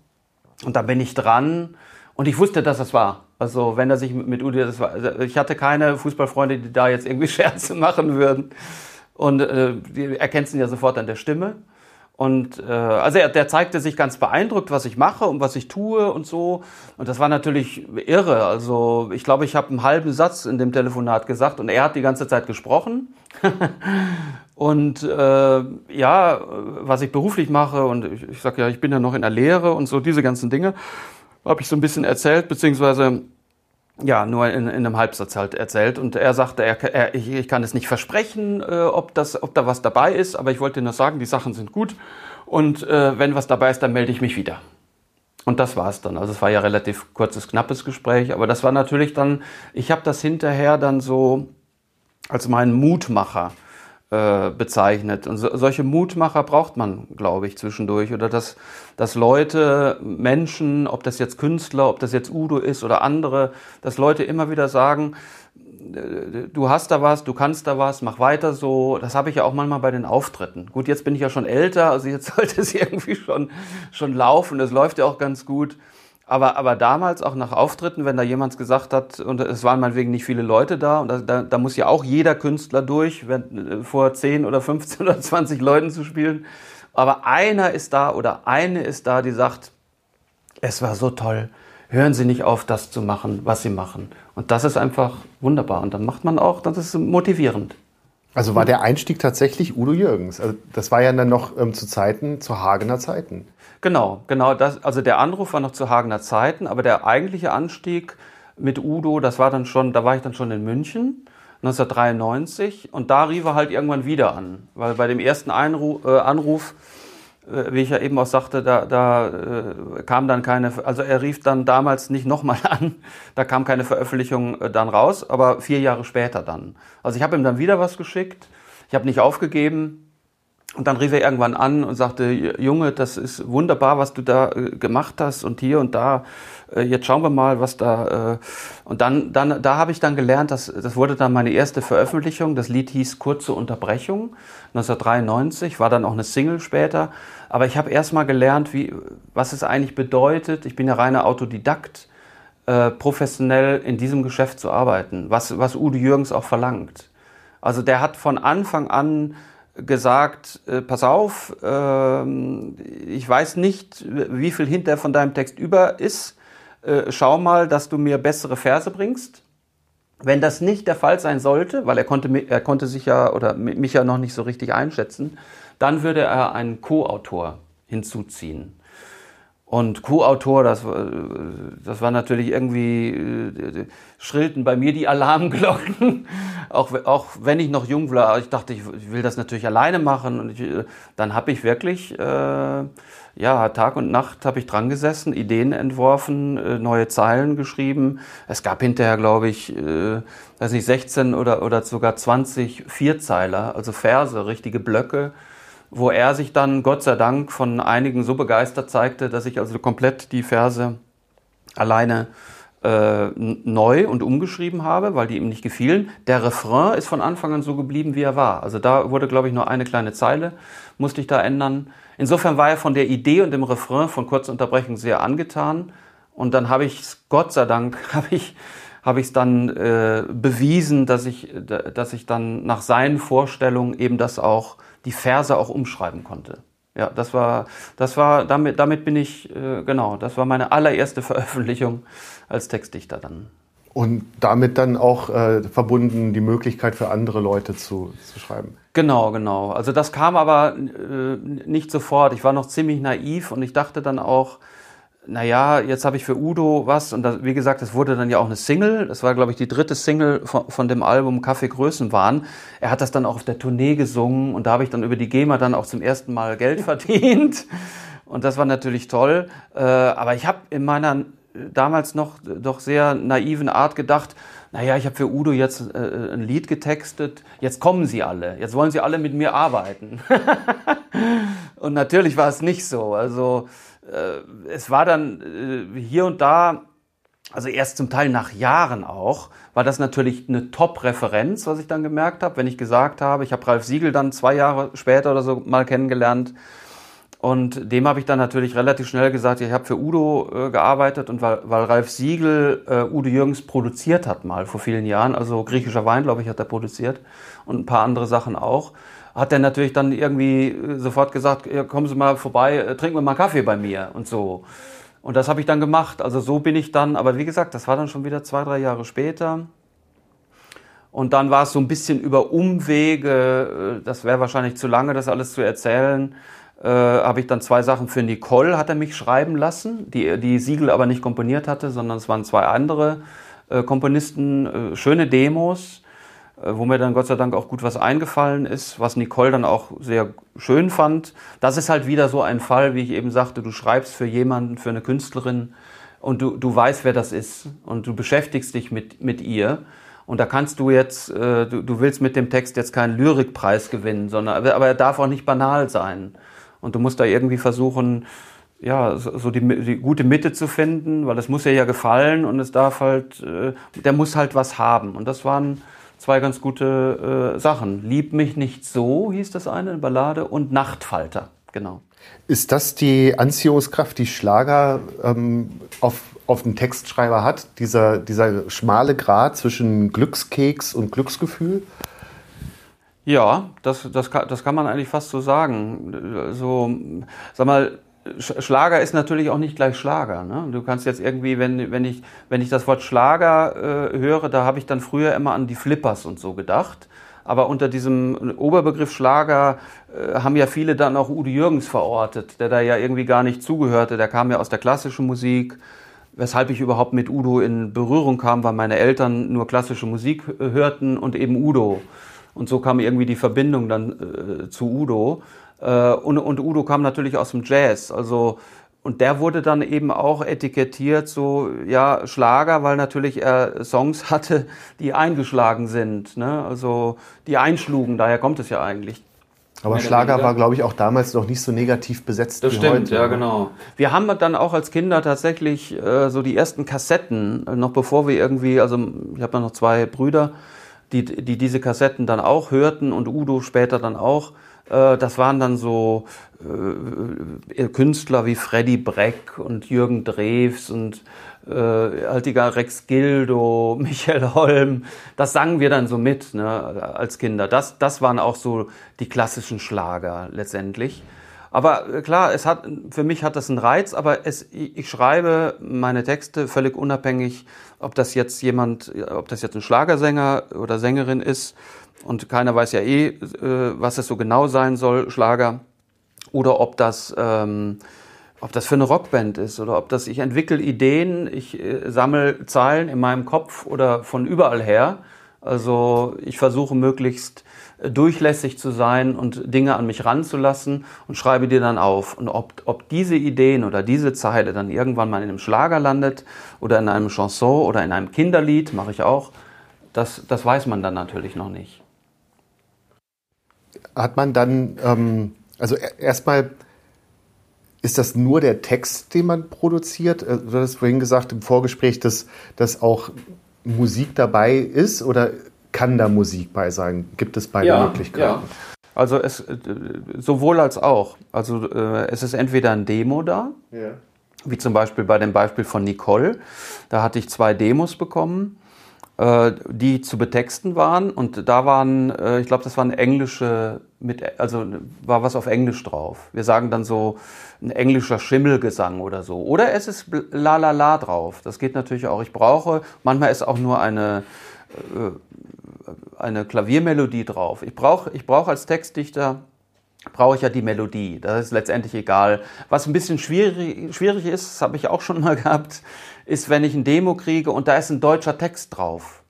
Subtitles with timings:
[0.65, 1.77] Und da bin ich dran
[2.15, 3.25] und ich wusste, dass es war.
[3.39, 6.89] Also wenn er sich mit Udo, das war, also ich hatte keine Fußballfreunde, die da
[6.89, 8.51] jetzt irgendwie Scherze machen würden.
[9.15, 11.57] Und äh, die erkennst ihn ja sofort an der Stimme.
[12.19, 15.69] Und äh, also er, der zeigte sich ganz beeindruckt, was ich mache und was ich
[15.69, 16.65] tue und so.
[16.97, 18.45] Und das war natürlich irre.
[18.45, 21.95] Also ich glaube, ich habe einen halben Satz in dem Telefonat gesagt und er hat
[21.95, 23.15] die ganze Zeit gesprochen.
[24.57, 25.63] und äh,
[25.93, 26.41] ja,
[26.81, 29.31] was ich beruflich mache und ich, ich sage ja, ich bin ja noch in der
[29.31, 30.75] Lehre und so diese ganzen Dinge
[31.45, 33.23] habe ich so ein bisschen erzählt, beziehungsweise
[34.03, 35.99] ja, nur in, in einem Halbsatz halt erzählt.
[35.99, 39.55] Und er sagte, er, er, ich, ich kann es nicht versprechen, äh, ob, das, ob
[39.55, 41.95] da was dabei ist, aber ich wollte nur sagen, die Sachen sind gut.
[42.47, 44.61] Und äh, wenn was dabei ist, dann melde ich mich wieder.
[45.45, 46.17] Und das war's dann.
[46.17, 49.43] Also es war ja relativ kurzes, knappes Gespräch, aber das war natürlich dann,
[49.73, 51.49] ich habe das hinterher dann so
[52.29, 53.53] als meinen Mutmacher
[54.11, 55.27] äh, bezeichnet.
[55.27, 58.13] Und so, solche Mutmacher braucht man, glaube ich, zwischendurch.
[58.13, 58.57] Oder dass,
[58.97, 63.53] dass Leute, Menschen, ob das jetzt Künstler, ob das jetzt Udo ist oder andere,
[63.83, 65.15] dass Leute immer wieder sagen,
[65.95, 68.99] äh, du hast da was, du kannst da was, mach weiter so.
[68.99, 70.71] Das habe ich ja auch manchmal bei den Auftritten.
[70.73, 73.51] Gut, jetzt bin ich ja schon älter, also jetzt sollte es irgendwie schon,
[73.91, 74.59] schon laufen.
[74.61, 75.77] Es läuft ja auch ganz gut.
[76.31, 80.11] Aber, aber damals auch nach Auftritten, wenn da jemand gesagt hat, und es waren meinetwegen
[80.11, 84.13] nicht viele Leute da, und da, da muss ja auch jeder Künstler durch, wenn, vor
[84.13, 86.45] 10 oder 15 oder 20 Leuten zu spielen.
[86.93, 89.73] Aber einer ist da oder eine ist da, die sagt,
[90.61, 91.49] es war so toll,
[91.89, 94.11] hören Sie nicht auf, das zu machen, was Sie machen.
[94.35, 95.81] Und das ist einfach wunderbar.
[95.81, 97.75] Und dann macht man auch, das ist motivierend.
[98.35, 100.41] Also war der Einstieg tatsächlich Udo Jürgens.
[100.41, 103.49] Also das war ja dann noch ähm, zu Zeiten, zu Hagener Zeiten.
[103.81, 104.55] Genau, genau.
[104.55, 108.17] Das, also der Anruf war noch zu Hagener Zeiten, aber der eigentliche Anstieg
[108.57, 111.25] mit Udo, das war dann schon, da war ich dann schon in München.
[111.63, 116.19] 1993 und da rief er halt irgendwann wieder an, weil bei dem ersten Einruf, äh,
[116.21, 116.75] Anruf,
[117.71, 121.41] wie ich ja eben auch sagte, da, da äh, kam dann keine, also er rief
[121.41, 122.97] dann damals nicht nochmal an,
[123.35, 126.77] da kam keine Veröffentlichung äh, dann raus, aber vier Jahre später dann.
[127.03, 128.49] Also ich habe ihm dann wieder was geschickt,
[128.89, 130.09] ich habe nicht aufgegeben,
[130.79, 134.51] und dann rief er irgendwann an und sagte, Junge, das ist wunderbar, was du da
[134.51, 136.25] äh, gemacht hast und hier und da.
[136.73, 138.35] Äh, jetzt schauen wir mal, was da.
[138.35, 138.39] Äh.
[138.85, 142.55] Und dann, dann, da habe ich dann gelernt, dass, das wurde dann meine erste Veröffentlichung.
[142.55, 144.37] Das Lied hieß Kurze Unterbrechung,
[144.75, 147.11] 1993, war dann auch eine Single später.
[147.49, 148.95] Aber ich habe erst mal gelernt, wie,
[149.35, 150.67] was es eigentlich bedeutet.
[150.67, 152.09] Ich bin ja reiner Autodidakt,
[152.99, 157.09] professionell in diesem Geschäft zu arbeiten, was, was Udo Jürgens auch verlangt.
[157.63, 159.35] Also der hat von Anfang an
[159.87, 162.23] gesagt, äh, pass auf, äh,
[163.07, 166.37] ich weiß nicht, wie viel hinter von deinem Text über ist.
[166.83, 169.43] Äh, schau mal, dass du mir bessere Verse bringst.
[170.21, 173.55] Wenn das nicht der Fall sein sollte, weil er konnte, er konnte sich ja oder
[173.55, 175.39] mich ja noch nicht so richtig einschätzen,
[175.79, 178.79] dann würde er einen Co-Autor hinzuziehen.
[179.71, 180.83] Und Co-Autor, das,
[181.85, 186.27] das war natürlich irgendwie, äh, schrillten bei mir die Alarmglocken.
[186.71, 188.81] auch, auch wenn ich noch jung war, ich dachte, ich,
[189.11, 190.41] will das natürlich alleine machen.
[190.41, 190.67] Und ich,
[191.17, 192.85] dann habe ich wirklich, äh,
[193.37, 198.21] ja, Tag und Nacht habe ich dran gesessen, Ideen entworfen, äh, neue Zeilen geschrieben.
[198.47, 200.23] Es gab hinterher, glaube ich, äh,
[200.61, 205.33] weiß nicht, 16 oder, oder sogar 20 Vierzeiler, also Verse, richtige Blöcke
[205.91, 209.79] wo er sich dann Gott sei Dank von einigen so begeistert zeigte, dass ich also
[209.79, 210.99] komplett die Verse
[211.77, 212.29] alleine
[212.83, 216.11] äh, neu und umgeschrieben habe, weil die ihm nicht gefielen.
[216.27, 218.63] Der Refrain ist von Anfang an so geblieben, wie er war.
[218.63, 220.53] Also da wurde, glaube ich, nur eine kleine Zeile,
[220.97, 221.91] musste ich da ändern.
[222.19, 225.93] Insofern war er von der Idee und dem Refrain von Kurzunterbrechung sehr angetan.
[226.35, 228.55] Und dann habe ich Gott sei Dank, habe ich
[229.03, 231.49] habe ich es dann äh, bewiesen, dass ich,
[231.95, 236.59] dass ich dann nach seinen Vorstellungen eben das auch die Verse auch umschreiben konnte.
[236.95, 241.23] Ja, das war, das war, damit, damit bin ich, äh, genau, das war meine allererste
[241.23, 242.03] Veröffentlichung
[242.49, 243.51] als Textdichter dann.
[243.95, 248.77] Und damit dann auch äh, verbunden die Möglichkeit für andere Leute zu, zu schreiben.
[248.93, 249.71] Genau, genau.
[249.71, 252.33] Also das kam aber äh, nicht sofort.
[252.33, 254.59] Ich war noch ziemlich naiv und ich dachte dann auch,
[255.29, 258.39] naja, jetzt habe ich für Udo was und das, wie gesagt, das wurde dann ja
[258.39, 259.07] auch eine Single.
[259.07, 262.47] Das war, glaube ich, die dritte Single von, von dem Album Kaffee Größenwahn.
[262.81, 265.17] Er hat das dann auch auf der Tournee gesungen und da habe ich dann über
[265.17, 267.67] die GEMA dann auch zum ersten Mal Geld verdient.
[268.25, 269.49] Und das war natürlich toll.
[269.75, 271.25] Äh, aber ich habe in meiner
[271.73, 274.35] damals noch doch sehr naiven Art gedacht,
[274.71, 278.75] naja, ich habe für Udo jetzt äh, ein Lied getextet, jetzt kommen sie alle, jetzt
[278.75, 280.21] wollen sie alle mit mir arbeiten.
[281.77, 283.15] und natürlich war es nicht so.
[283.15, 283.69] Also
[284.69, 285.41] es war dann
[285.95, 286.83] äh, hier und da,
[287.53, 292.03] also erst zum Teil nach Jahren auch, war das natürlich eine Top-Referenz, was ich dann
[292.03, 295.43] gemerkt habe, wenn ich gesagt habe, ich habe Ralf Siegel dann zwei Jahre später oder
[295.43, 296.55] so mal kennengelernt.
[297.41, 301.31] Und dem habe ich dann natürlich relativ schnell gesagt, ich habe für Udo äh, gearbeitet
[301.31, 305.63] und weil, weil Ralf Siegel äh, Udo Jürgens produziert hat mal vor vielen Jahren, also
[305.63, 307.21] griechischer Wein, glaube ich, hat er produziert
[307.65, 308.93] und ein paar andere Sachen auch
[309.35, 313.17] hat er natürlich dann irgendwie äh, sofort gesagt, ja, kommen Sie mal vorbei, äh, trinken
[313.17, 314.65] wir mal Kaffee bei mir und so.
[315.23, 316.23] Und das habe ich dann gemacht.
[316.23, 318.79] Also so bin ich dann, aber wie gesagt, das war dann schon wieder zwei, drei
[318.79, 319.67] Jahre später.
[321.11, 325.15] Und dann war es so ein bisschen über Umwege, äh, das wäre wahrscheinlich zu lange,
[325.15, 326.35] das alles zu erzählen,
[326.83, 330.59] äh, habe ich dann zwei Sachen für Nicole, hat er mich schreiben lassen, die, die
[330.59, 333.23] Siegel aber nicht komponiert hatte, sondern es waren zwei andere
[333.69, 336.03] äh, Komponisten, äh, schöne Demos.
[336.63, 339.65] Äh, wo mir dann Gott sei Dank auch gut was eingefallen ist, was Nicole dann
[339.65, 341.35] auch sehr schön fand.
[341.61, 344.79] Das ist halt wieder so ein Fall, wie ich eben sagte, du schreibst für jemanden,
[344.79, 345.75] für eine Künstlerin
[346.21, 349.83] und du, du weißt, wer das ist und du beschäftigst dich mit, mit ihr.
[350.27, 353.89] Und da kannst du jetzt, äh, du, du willst mit dem Text jetzt keinen Lyrikpreis
[353.89, 356.33] gewinnen, sondern, aber er darf auch nicht banal sein.
[356.81, 358.27] Und du musst da irgendwie versuchen,
[358.81, 362.61] ja, so, die, die, gute Mitte zu finden, weil es muss ja ja gefallen und
[362.61, 365.17] es darf halt, äh, der muss halt was haben.
[365.17, 365.83] Und das waren,
[366.19, 368.09] zwei ganz gute äh, Sachen.
[368.09, 372.03] Lieb mich nicht so hieß das eine, eine Ballade, und Nachtfalter, genau.
[372.47, 377.79] Ist das die Anziehungskraft, die Schlager ähm, auf, auf den Textschreiber hat?
[377.79, 381.83] Dieser, dieser schmale Grat zwischen Glückskeks und Glücksgefühl?
[383.25, 386.53] Ja, das, das, kann, das kann man eigentlich fast so sagen.
[386.53, 386.91] So,
[387.53, 387.99] sag mal,
[388.39, 390.45] Schlager ist natürlich auch nicht gleich Schlager.
[390.45, 390.69] Ne?
[390.73, 394.65] Du kannst jetzt irgendwie, wenn, wenn, ich, wenn ich das Wort Schlager äh, höre, da
[394.65, 397.09] habe ich dann früher immer an die Flippers und so gedacht.
[397.45, 399.79] Aber unter diesem Oberbegriff Schlager
[400.15, 403.63] äh, haben ja viele dann auch Udo Jürgens verortet, der da ja irgendwie gar nicht
[403.63, 404.17] zugehörte.
[404.17, 405.79] Der kam ja aus der klassischen Musik.
[406.35, 410.71] Weshalb ich überhaupt mit Udo in Berührung kam, weil meine Eltern nur klassische Musik äh,
[410.71, 412.01] hörten und eben Udo.
[412.55, 415.43] Und so kam irgendwie die Verbindung dann äh, zu Udo.
[415.81, 418.11] Äh, und, und Udo kam natürlich aus dem Jazz.
[418.11, 418.59] Also
[419.03, 424.67] und der wurde dann eben auch etikettiert, so ja, Schlager, weil natürlich er Songs hatte,
[425.01, 426.65] die eingeschlagen sind, ne?
[426.65, 427.17] also
[427.47, 429.23] die einschlugen, daher kommt es ja eigentlich.
[429.85, 432.95] Aber Schlager war, glaube ich, auch damals noch nicht so negativ besetzt das wie stimmt,
[432.95, 433.15] heute.
[433.15, 433.29] Ja, ne?
[433.29, 433.71] genau.
[433.97, 438.27] Wir haben dann auch als Kinder tatsächlich äh, so die ersten Kassetten, äh, noch bevor
[438.27, 438.99] wir irgendwie, also
[439.37, 440.51] ich habe noch zwei Brüder,
[441.13, 444.53] die, die diese Kassetten dann auch hörten und Udo später dann auch.
[444.91, 446.27] Äh, das waren dann so
[447.75, 451.23] äh, Künstler wie Freddy Breck und Jürgen Drews und
[451.69, 455.05] äh, Altiger Rex Gildo, Michael Holm.
[455.37, 456.67] Das sangen wir dann so mit ne,
[457.15, 457.69] als Kinder.
[457.69, 458.89] Das, das waren auch so
[459.21, 461.23] die klassischen Schlager letztendlich.
[461.71, 465.77] Aber äh, klar, es hat, für mich hat das einen Reiz, aber es, ich schreibe
[465.81, 467.67] meine Texte völlig unabhängig,
[467.99, 471.77] ob das jetzt jemand, ob das jetzt ein Schlagersänger oder Sängerin ist
[472.29, 473.39] und keiner weiß ja eh, äh,
[473.99, 475.81] was es so genau sein soll, Schlager,
[476.53, 478.01] oder ob das, ähm,
[478.61, 482.67] ob das für eine Rockband ist oder ob das, ich entwickle Ideen, ich äh, sammle
[482.67, 485.19] Zeilen in meinem Kopf oder von überall her.
[485.63, 487.65] Also ich versuche möglichst
[487.97, 492.37] äh, durchlässig zu sein und Dinge an mich ranzulassen und schreibe die dann auf.
[492.37, 496.45] Und ob, ob diese Ideen oder diese Zeile dann irgendwann mal in einem Schlager landet
[496.81, 499.51] oder in einem Chanson oder in einem Kinderlied, mache ich auch,
[500.13, 502.03] das, das weiß man dann natürlich noch nicht.
[504.15, 506.71] Hat man dann, ähm, also erstmal
[508.03, 510.43] ist das nur der Text, den man produziert?
[510.43, 513.31] Äh, du hast vorhin gesagt im Vorgespräch, dass, dass auch
[513.85, 515.51] Musik dabei ist oder
[515.93, 517.29] kann da Musik bei sein?
[517.37, 518.43] Gibt es beide ja, Möglichkeiten?
[518.43, 518.63] Ja.
[519.15, 519.77] Also es äh,
[520.39, 521.37] sowohl als auch.
[521.51, 524.11] Also äh, es ist entweder ein Demo da, ja.
[524.65, 526.59] wie zum Beispiel bei dem Beispiel von Nicole.
[527.09, 528.79] Da hatte ich zwei Demos bekommen
[529.41, 534.85] die zu betexten waren und da waren, äh, ich glaube, das waren englische, mit, also
[535.25, 536.49] war was auf Englisch drauf.
[536.53, 537.39] Wir sagen dann so
[537.81, 539.63] ein englischer Schimmelgesang oder so.
[539.63, 541.61] Oder es ist la la la drauf.
[541.63, 542.43] Das geht natürlich auch.
[542.43, 544.43] Ich brauche, manchmal ist auch nur eine,
[545.15, 545.31] äh,
[546.37, 547.85] eine Klaviermelodie drauf.
[547.85, 549.61] Ich brauche ich brauch als Textdichter
[550.33, 551.41] brauche ich ja die Melodie.
[551.41, 552.61] Das ist letztendlich egal.
[552.89, 556.03] Was ein bisschen schwierig, schwierig ist, das habe ich auch schon mal gehabt,
[556.49, 559.45] ist, wenn ich ein Demo kriege und da ist ein deutscher Text drauf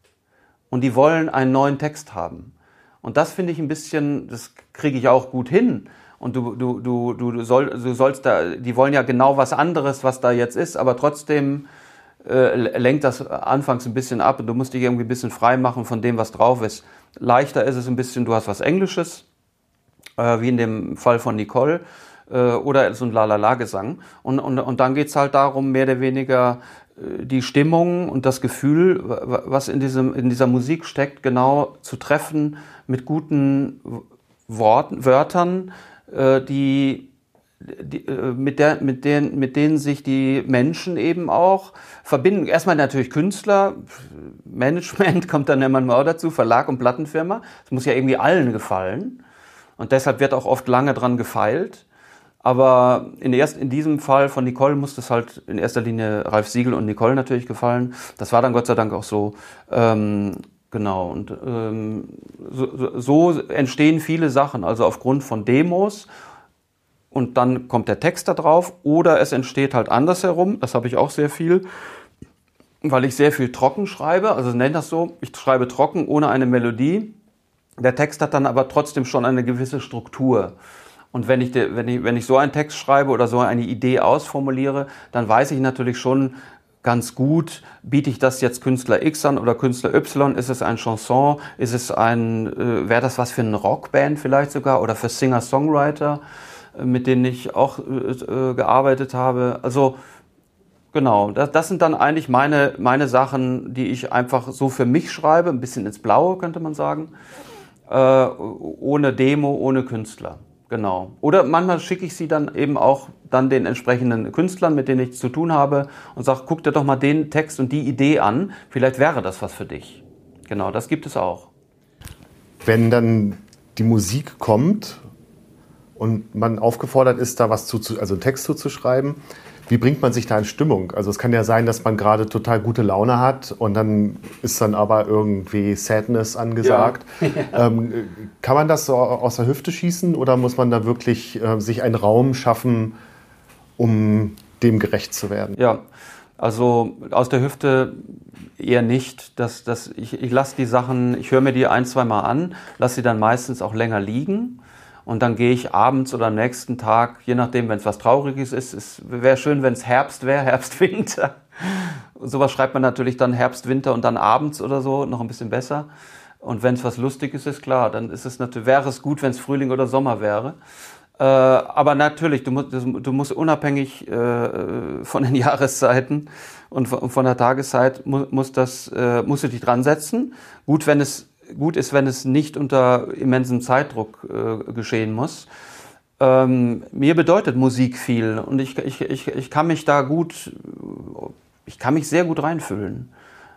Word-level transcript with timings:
und 0.68 0.82
die 0.82 0.94
wollen 0.94 1.28
einen 1.28 1.52
neuen 1.52 1.78
Text 1.78 2.14
haben. 2.14 2.52
Und 3.00 3.16
das 3.16 3.32
finde 3.32 3.52
ich 3.52 3.60
ein 3.60 3.68
bisschen, 3.68 4.26
das 4.26 4.52
kriege 4.72 4.98
ich 4.98 5.06
auch 5.06 5.30
gut 5.30 5.48
hin. 5.48 5.88
Und 6.18 6.34
du, 6.34 6.56
du, 6.56 6.80
du, 6.80 7.12
du, 7.14 7.44
soll, 7.44 7.70
du 7.70 7.94
sollst 7.94 8.26
da, 8.26 8.56
die 8.56 8.74
wollen 8.74 8.92
ja 8.92 9.02
genau 9.02 9.36
was 9.36 9.52
anderes, 9.52 10.02
was 10.02 10.20
da 10.20 10.32
jetzt 10.32 10.56
ist, 10.56 10.76
aber 10.76 10.96
trotzdem 10.96 11.68
äh, 12.28 12.56
lenkt 12.76 13.04
das 13.04 13.24
anfangs 13.24 13.86
ein 13.86 13.94
bisschen 13.94 14.20
ab 14.20 14.40
und 14.40 14.48
du 14.48 14.54
musst 14.54 14.74
dich 14.74 14.82
irgendwie 14.82 15.04
ein 15.04 15.08
bisschen 15.08 15.30
frei 15.30 15.56
machen 15.56 15.84
von 15.84 16.02
dem, 16.02 16.16
was 16.18 16.32
drauf 16.32 16.62
ist. 16.62 16.84
Leichter 17.16 17.64
ist 17.64 17.76
es 17.76 17.86
ein 17.86 17.94
bisschen, 17.94 18.24
du 18.24 18.34
hast 18.34 18.48
was 18.48 18.60
Englisches, 18.60 19.24
äh, 20.16 20.40
wie 20.40 20.48
in 20.48 20.56
dem 20.56 20.96
Fall 20.96 21.20
von 21.20 21.36
Nicole, 21.36 21.82
äh, 22.30 22.52
oder 22.52 22.92
so 22.94 23.04
ein 23.04 23.12
Lalala-Gesang. 23.12 24.00
Und, 24.22 24.38
und, 24.40 24.58
und 24.58 24.80
dann 24.80 24.94
geht's 24.94 25.16
halt 25.16 25.34
darum, 25.34 25.70
mehr 25.70 25.84
oder 25.84 26.00
weniger 26.00 26.60
die 27.00 27.42
Stimmung 27.42 28.08
und 28.08 28.26
das 28.26 28.40
Gefühl, 28.40 29.02
was 29.04 29.68
in, 29.68 29.80
diesem, 29.80 30.14
in 30.14 30.28
dieser 30.28 30.46
Musik 30.46 30.84
steckt, 30.84 31.22
genau 31.22 31.76
zu 31.82 31.96
treffen 31.96 32.56
mit 32.86 33.04
guten 33.04 33.80
Worten, 34.48 35.04
Wörtern, 35.04 35.72
äh, 36.12 36.40
die, 36.40 37.10
die, 37.60 38.06
äh, 38.06 38.32
mit, 38.32 38.58
der, 38.58 38.82
mit, 38.82 39.04
denen, 39.04 39.38
mit 39.38 39.56
denen 39.56 39.78
sich 39.78 40.02
die 40.02 40.42
Menschen 40.46 40.96
eben 40.96 41.30
auch 41.30 41.72
verbinden. 42.02 42.46
Erstmal 42.46 42.76
natürlich 42.76 43.10
Künstler, 43.10 43.76
Management 44.44 45.28
kommt 45.28 45.48
dann 45.48 45.62
immer 45.62 45.94
auch 45.94 46.04
dazu, 46.04 46.30
Verlag 46.30 46.68
und 46.68 46.78
Plattenfirma. 46.78 47.42
Es 47.64 47.70
muss 47.70 47.84
ja 47.84 47.92
irgendwie 47.92 48.16
allen 48.16 48.52
gefallen. 48.52 49.22
Und 49.76 49.92
deshalb 49.92 50.18
wird 50.18 50.34
auch 50.34 50.46
oft 50.46 50.66
lange 50.66 50.94
dran 50.94 51.16
gefeilt. 51.16 51.86
Aber 52.40 53.10
in, 53.20 53.32
erst, 53.32 53.56
in 53.56 53.68
diesem 53.68 53.98
Fall 53.98 54.28
von 54.28 54.44
Nicole 54.44 54.76
musste 54.76 55.00
es 55.00 55.10
halt 55.10 55.42
in 55.46 55.58
erster 55.58 55.80
Linie 55.80 56.24
Ralf 56.26 56.48
Siegel 56.48 56.72
und 56.72 56.86
Nicole 56.86 57.14
natürlich 57.14 57.46
gefallen. 57.46 57.94
Das 58.16 58.32
war 58.32 58.42
dann 58.42 58.52
Gott 58.52 58.66
sei 58.66 58.74
Dank 58.74 58.92
auch 58.92 59.02
so. 59.02 59.34
Ähm, 59.70 60.36
genau. 60.70 61.10
Und 61.10 61.32
ähm, 61.44 62.08
so, 62.50 63.00
so 63.00 63.40
entstehen 63.40 64.00
viele 64.00 64.30
Sachen, 64.30 64.64
also 64.64 64.84
aufgrund 64.84 65.24
von 65.24 65.44
Demos. 65.44 66.06
Und 67.10 67.36
dann 67.36 67.68
kommt 67.68 67.88
der 67.88 68.00
Text 68.00 68.28
da 68.28 68.34
drauf. 68.34 68.72
Oder 68.82 69.20
es 69.20 69.32
entsteht 69.32 69.74
halt 69.74 69.88
andersherum. 69.88 70.60
Das 70.60 70.74
habe 70.74 70.86
ich 70.86 70.96
auch 70.96 71.10
sehr 71.10 71.30
viel 71.30 71.62
weil 72.82 73.04
ich 73.04 73.16
sehr 73.16 73.32
viel 73.32 73.50
trocken 73.52 73.86
schreibe, 73.86 74.32
also 74.32 74.50
nenne 74.50 74.72
das 74.72 74.88
so, 74.88 75.16
ich 75.20 75.36
schreibe 75.36 75.68
trocken 75.68 76.06
ohne 76.06 76.28
eine 76.28 76.46
Melodie. 76.46 77.14
Der 77.78 77.94
Text 77.94 78.22
hat 78.22 78.34
dann 78.34 78.46
aber 78.46 78.68
trotzdem 78.68 79.04
schon 79.04 79.24
eine 79.24 79.44
gewisse 79.44 79.80
Struktur. 79.80 80.54
Und 81.10 81.26
wenn 81.26 81.40
ich, 81.40 81.54
wenn, 81.54 81.88
ich, 81.88 82.04
wenn 82.04 82.16
ich 82.16 82.26
so 82.26 82.36
einen 82.36 82.52
Text 82.52 82.76
schreibe 82.76 83.10
oder 83.10 83.28
so 83.28 83.40
eine 83.40 83.62
Idee 83.62 84.00
ausformuliere, 84.00 84.86
dann 85.10 85.28
weiß 85.28 85.52
ich 85.52 85.60
natürlich 85.60 85.98
schon 85.98 86.34
ganz 86.82 87.14
gut, 87.14 87.62
biete 87.82 88.08
ich 88.10 88.18
das 88.18 88.40
jetzt 88.40 88.62
Künstler 88.62 89.04
X 89.04 89.24
an 89.24 89.38
oder 89.38 89.54
Künstler 89.54 89.94
Y? 89.94 90.36
Ist 90.36 90.48
es 90.48 90.62
ein 90.62 90.76
Chanson? 90.76 91.38
Ist 91.56 91.74
es 91.74 91.90
ein, 91.90 92.46
äh, 92.46 92.88
wäre 92.88 93.00
das 93.00 93.18
was 93.18 93.30
für 93.30 93.42
eine 93.42 93.56
Rockband 93.56 94.18
vielleicht 94.18 94.52
sogar 94.52 94.80
oder 94.80 94.94
für 94.94 95.08
Singer-Songwriter, 95.08 96.20
äh, 96.78 96.84
mit 96.84 97.06
denen 97.06 97.24
ich 97.24 97.54
auch 97.54 97.78
äh, 97.78 97.82
äh, 97.82 98.54
gearbeitet 98.54 99.14
habe? 99.14 99.60
Also, 99.62 99.96
Genau, 100.94 101.30
das, 101.30 101.52
das 101.52 101.68
sind 101.68 101.82
dann 101.82 101.94
eigentlich 101.94 102.30
meine, 102.30 102.72
meine 102.78 103.08
Sachen, 103.08 103.74
die 103.74 103.88
ich 103.88 104.10
einfach 104.10 104.50
so 104.50 104.70
für 104.70 104.86
mich 104.86 105.12
schreibe, 105.12 105.50
ein 105.50 105.60
bisschen 105.60 105.84
ins 105.84 105.98
Blaue 105.98 106.38
könnte 106.38 106.60
man 106.60 106.72
sagen, 106.72 107.10
äh, 107.90 108.26
ohne 108.26 109.12
Demo, 109.12 109.54
ohne 109.54 109.84
Künstler. 109.84 110.38
Genau. 110.68 111.12
Oder 111.22 111.44
manchmal 111.44 111.80
schicke 111.80 112.04
ich 112.04 112.14
sie 112.14 112.28
dann 112.28 112.54
eben 112.54 112.76
auch 112.76 113.08
dann 113.30 113.48
den 113.48 113.64
entsprechenden 113.64 114.32
Künstlern, 114.32 114.74
mit 114.74 114.88
denen 114.88 115.00
ich 115.00 115.14
zu 115.14 115.30
tun 115.30 115.52
habe, 115.52 115.88
und 116.14 116.24
sage, 116.24 116.42
guck 116.46 116.62
dir 116.62 116.72
doch 116.72 116.84
mal 116.84 116.96
den 116.96 117.30
Text 117.30 117.58
und 117.58 117.72
die 117.72 117.80
Idee 117.80 118.18
an. 118.18 118.52
Vielleicht 118.68 118.98
wäre 118.98 119.22
das 119.22 119.40
was 119.40 119.54
für 119.54 119.64
dich. 119.64 120.04
Genau, 120.48 120.70
das 120.70 120.88
gibt 120.88 121.06
es 121.06 121.16
auch. 121.16 121.48
Wenn 122.64 122.90
dann 122.90 123.38
die 123.78 123.82
Musik 123.82 124.38
kommt 124.38 125.00
und 125.94 126.34
man 126.34 126.58
aufgefordert 126.58 127.18
ist, 127.18 127.40
da 127.40 127.48
was 127.48 127.66
zu, 127.66 127.78
also 127.98 128.14
einen 128.14 128.20
Text 128.20 128.44
zuzuschreiben, 128.44 129.16
wie 129.68 129.78
bringt 129.78 130.00
man 130.00 130.12
sich 130.12 130.26
da 130.26 130.38
in 130.38 130.44
Stimmung? 130.44 130.92
Also 130.92 131.10
es 131.10 131.18
kann 131.18 131.32
ja 131.32 131.44
sein, 131.44 131.66
dass 131.66 131.84
man 131.84 131.96
gerade 131.96 132.26
total 132.26 132.60
gute 132.60 132.82
Laune 132.82 133.18
hat 133.18 133.54
und 133.56 133.74
dann 133.74 134.16
ist 134.42 134.60
dann 134.60 134.74
aber 134.74 135.06
irgendwie 135.06 135.74
Sadness 135.74 136.36
angesagt. 136.36 137.04
Ja. 137.20 137.28
ähm, 137.66 138.08
kann 138.42 138.54
man 138.54 138.68
das 138.68 138.86
so 138.86 138.96
aus 138.96 139.36
der 139.36 139.46
Hüfte 139.46 139.72
schießen 139.72 140.14
oder 140.14 140.36
muss 140.36 140.56
man 140.56 140.70
da 140.70 140.84
wirklich 140.84 141.42
äh, 141.42 141.60
sich 141.60 141.82
einen 141.82 141.94
Raum 141.94 142.34
schaffen, 142.34 142.94
um 143.76 144.36
dem 144.62 144.78
gerecht 144.78 145.14
zu 145.14 145.30
werden? 145.30 145.54
Ja, 145.58 145.80
also 146.36 146.96
aus 147.10 147.28
der 147.28 147.42
Hüfte 147.42 147.94
eher 148.58 148.82
nicht. 148.82 149.38
Das, 149.38 149.64
das, 149.64 149.90
ich 149.96 150.20
ich 150.20 150.32
lasse 150.32 150.56
die 150.56 150.66
Sachen, 150.66 151.18
ich 151.18 151.30
höre 151.30 151.40
mir 151.40 151.52
die 151.52 151.66
ein, 151.66 151.84
zwei 151.84 152.04
Mal 152.04 152.20
an, 152.20 152.54
lasse 152.78 152.96
sie 152.96 153.02
dann 153.02 153.18
meistens 153.18 153.62
auch 153.62 153.74
länger 153.74 154.00
liegen 154.00 154.60
und 155.08 155.20
dann 155.20 155.36
gehe 155.36 155.52
ich 155.52 155.72
abends 155.74 156.12
oder 156.12 156.26
am 156.26 156.34
nächsten 156.34 156.76
Tag, 156.76 157.20
je 157.24 157.34
nachdem, 157.34 157.70
wenn 157.70 157.78
es 157.78 157.86
was 157.86 157.96
Trauriges 157.96 158.52
ist, 158.52 158.74
es 158.74 159.00
wäre 159.08 159.38
schön, 159.38 159.62
wenn 159.62 159.72
es 159.72 159.86
Herbst 159.86 160.26
wäre, 160.26 160.42
Herbst, 160.44 160.78
Winter. 160.80 161.36
Sowas 162.20 162.52
schreibt 162.52 162.74
man 162.74 162.82
natürlich 162.82 163.16
dann 163.16 163.32
Herbst, 163.32 163.66
Winter 163.66 163.94
und 163.94 164.04
dann 164.04 164.18
abends 164.18 164.60
oder 164.60 164.82
so, 164.82 165.06
noch 165.06 165.22
ein 165.22 165.26
bisschen 165.26 165.48
besser. 165.48 165.86
Und 166.40 166.62
wenn 166.62 166.74
es 166.74 166.84
was 166.84 166.98
Lustiges 166.98 167.46
ist, 167.46 167.62
klar, 167.62 167.90
dann 167.90 168.10
ist 168.10 168.26
es 168.26 168.38
natürlich, 168.38 168.66
wäre 168.66 168.86
es 168.86 169.00
gut, 169.00 169.22
wenn 169.22 169.30
es 169.30 169.40
Frühling 169.40 169.70
oder 169.70 169.86
Sommer 169.86 170.20
wäre. 170.20 170.56
Äh, 171.18 171.24
aber 171.24 171.94
natürlich, 171.94 172.42
du 172.44 172.50
musst, 172.50 172.74
du 172.74 173.12
musst 173.12 173.32
unabhängig 173.32 174.06
äh, 174.08 175.04
von 175.04 175.22
den 175.22 175.34
Jahreszeiten 175.36 176.28
und 176.68 176.84
von 176.84 177.24
der 177.24 177.38
Tageszeit 177.38 178.04
muss 178.04 178.52
das, 178.52 178.88
äh, 178.88 179.22
musst 179.22 179.42
du 179.42 179.48
dich 179.48 179.62
dran 179.62 179.82
setzen. 179.82 180.34
Gut, 180.66 180.86
wenn 180.86 181.00
es 181.00 181.30
gut 181.56 181.76
ist, 181.76 181.92
wenn 181.92 182.06
es 182.06 182.24
nicht 182.24 182.56
unter 182.56 183.14
immensem 183.14 183.60
Zeitdruck 183.60 184.26
äh, 184.28 184.72
geschehen 184.72 185.12
muss. 185.12 185.46
Ähm, 186.20 186.82
mir 186.90 187.14
bedeutet 187.14 187.56
Musik 187.56 187.96
viel 187.96 188.38
und 188.38 188.58
ich, 188.58 188.76
ich, 188.78 189.00
ich, 189.00 189.28
ich 189.28 189.50
kann 189.50 189.68
mich 189.68 189.84
da 189.84 190.02
gut, 190.02 190.52
ich 191.64 191.78
kann 191.78 191.94
mich 191.94 192.08
sehr 192.08 192.24
gut 192.24 192.42
reinfühlen. 192.42 193.10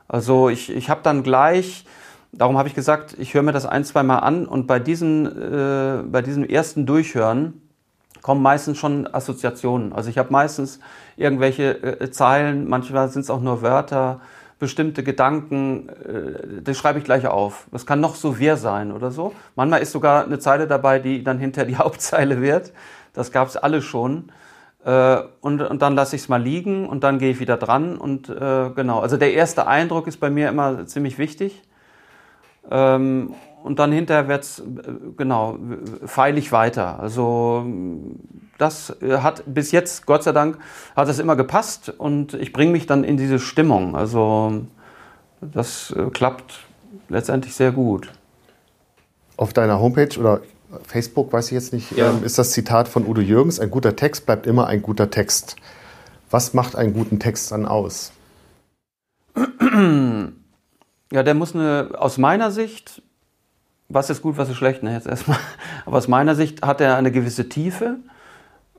Also 0.08 0.50
ich, 0.50 0.70
ich 0.70 0.90
habe 0.90 1.02
dann 1.04 1.24
gleich, 1.24 1.86
darum 2.32 2.58
habe 2.58 2.68
ich 2.68 2.76
gesagt, 2.76 3.16
ich 3.18 3.34
höre 3.34 3.44
mir 3.44 3.54
das 3.54 3.66
ein, 3.66 3.84
zwei 3.84 4.04
Mal 4.04 4.20
an 4.20 4.46
und 4.46 4.68
bei, 4.68 4.78
diesen, 4.80 5.26
äh, 5.26 6.04
bei 6.04 6.22
diesem 6.22 6.44
ersten 6.44 6.86
Durchhören 6.86 7.62
kommen 8.22 8.44
meistens 8.44 8.78
schon 8.78 9.12
Assoziationen. 9.12 9.94
Also 9.94 10.10
ich 10.10 10.18
habe 10.20 10.32
meistens 10.32 10.80
irgendwelche 11.18 11.82
äh, 11.82 12.12
Zeilen, 12.12 12.70
manchmal 12.70 13.10
sind 13.10 13.22
es 13.22 13.30
auch 13.30 13.42
nur 13.42 13.62
Wörter, 13.64 14.22
bestimmte 14.62 15.04
Gedanken, 15.04 15.90
äh, 15.90 16.62
das 16.62 16.78
schreibe 16.78 17.00
ich 17.00 17.04
gleich 17.04 17.28
auf. 17.28 17.68
Das 17.72 17.86
kann 17.86 18.00
noch 18.00 18.16
so 18.16 18.40
wir 18.40 18.56
sein 18.56 18.92
oder 18.92 19.12
so. 19.12 19.34
Manchmal 19.56 19.82
ist 19.82 19.92
sogar 19.92 20.24
eine 20.24 20.40
Zeile 20.40 20.68
dabei, 20.68 21.00
die 21.00 21.24
dann 21.24 21.40
hinter 21.40 21.66
die 21.66 21.76
Hauptzeile 21.84 22.42
wird. 22.42 22.72
Das 23.12 23.34
gab 23.34 23.50
es 23.50 23.58
alle 23.58 23.82
schon. 23.82 24.32
Äh, 24.86 25.18
und, 25.42 25.62
und 25.62 25.82
dann 25.82 25.96
lasse 25.96 26.16
ich 26.16 26.22
es 26.22 26.30
mal 26.30 26.42
liegen 26.42 26.88
und 26.88 27.04
dann 27.04 27.18
gehe 27.18 27.32
ich 27.32 27.40
wieder 27.40 27.58
dran. 27.58 27.98
Und 27.98 28.30
äh, 28.30 28.70
genau, 28.76 29.00
also 29.00 29.18
der 29.18 29.34
erste 29.34 29.66
Eindruck 29.66 30.08
ist 30.08 30.18
bei 30.18 30.30
mir 30.30 30.48
immer 30.50 30.86
ziemlich 30.86 31.18
wichtig. 31.18 31.64
Ähm, 32.70 33.34
und 33.64 33.80
dann 33.80 33.92
hinterher 33.92 34.28
wird's 34.28 34.60
äh, 34.60 34.64
genau, 35.18 35.58
feile 36.06 36.40
ich 36.40 36.52
weiter. 36.52 37.00
Also 37.00 37.66
das 38.58 38.96
hat 39.02 39.44
bis 39.48 39.72
jetzt, 39.72 40.06
Gott 40.06 40.24
sei 40.24 40.32
Dank, 40.32 40.58
hat 40.96 41.08
es 41.08 41.20
immer 41.20 41.36
gepasst 41.36 41.94
und 41.98 42.34
ich 42.36 42.54
bringe 42.54 42.72
mich 42.72 42.86
dann 42.86 43.04
in 43.04 43.18
diese 43.18 43.40
Stimmung. 43.40 43.96
Also 43.96 44.66
das 45.42 45.92
äh, 45.92 46.10
klappt 46.12 46.60
letztendlich 47.10 47.56
sehr 47.56 47.72
gut. 47.72 48.12
Auf 49.38 49.54
deiner 49.54 49.80
Homepage 49.80 50.20
oder 50.20 50.42
Facebook, 50.84 51.34
weiß 51.34 51.48
ich 51.48 51.54
jetzt 51.54 51.74
nicht, 51.74 51.92
ja. 51.92 52.12
ähm, 52.12 52.24
ist 52.24 52.38
das 52.38 52.52
Zitat 52.52 52.88
von 52.88 53.06
Udo 53.06 53.22
Jürgens, 53.22 53.60
ein 53.60 53.72
guter 53.72 53.96
Text 53.96 54.26
bleibt 54.26 54.48
immer 54.48 54.68
ein 54.68 54.82
guter 54.82 55.10
Text. 55.10 55.56
Was 56.30 56.54
macht 56.54 56.76
einen 56.76 56.94
guten 56.94 57.20
Text 57.20 57.52
dann 57.52 57.66
aus? 57.66 58.14
Ja, 61.12 61.24
der 61.24 61.34
muss 61.34 61.54
eine, 61.56 61.90
aus 61.98 62.18
meiner 62.18 62.52
Sicht, 62.52 63.02
was 63.94 64.10
ist 64.10 64.22
gut, 64.22 64.38
was 64.38 64.50
ist 64.50 64.58
schlecht, 64.58 64.84
ne, 64.84 64.94
jetzt 64.94 65.08
erstmal, 65.08 65.38
aber 65.86 65.98
aus 65.98 66.08
meiner 66.08 66.36
Sicht 66.36 66.66
hat 66.66 66.82
er 66.82 66.96
eine 66.96 67.12
gewisse 67.12 67.50
Tiefe 67.50 67.98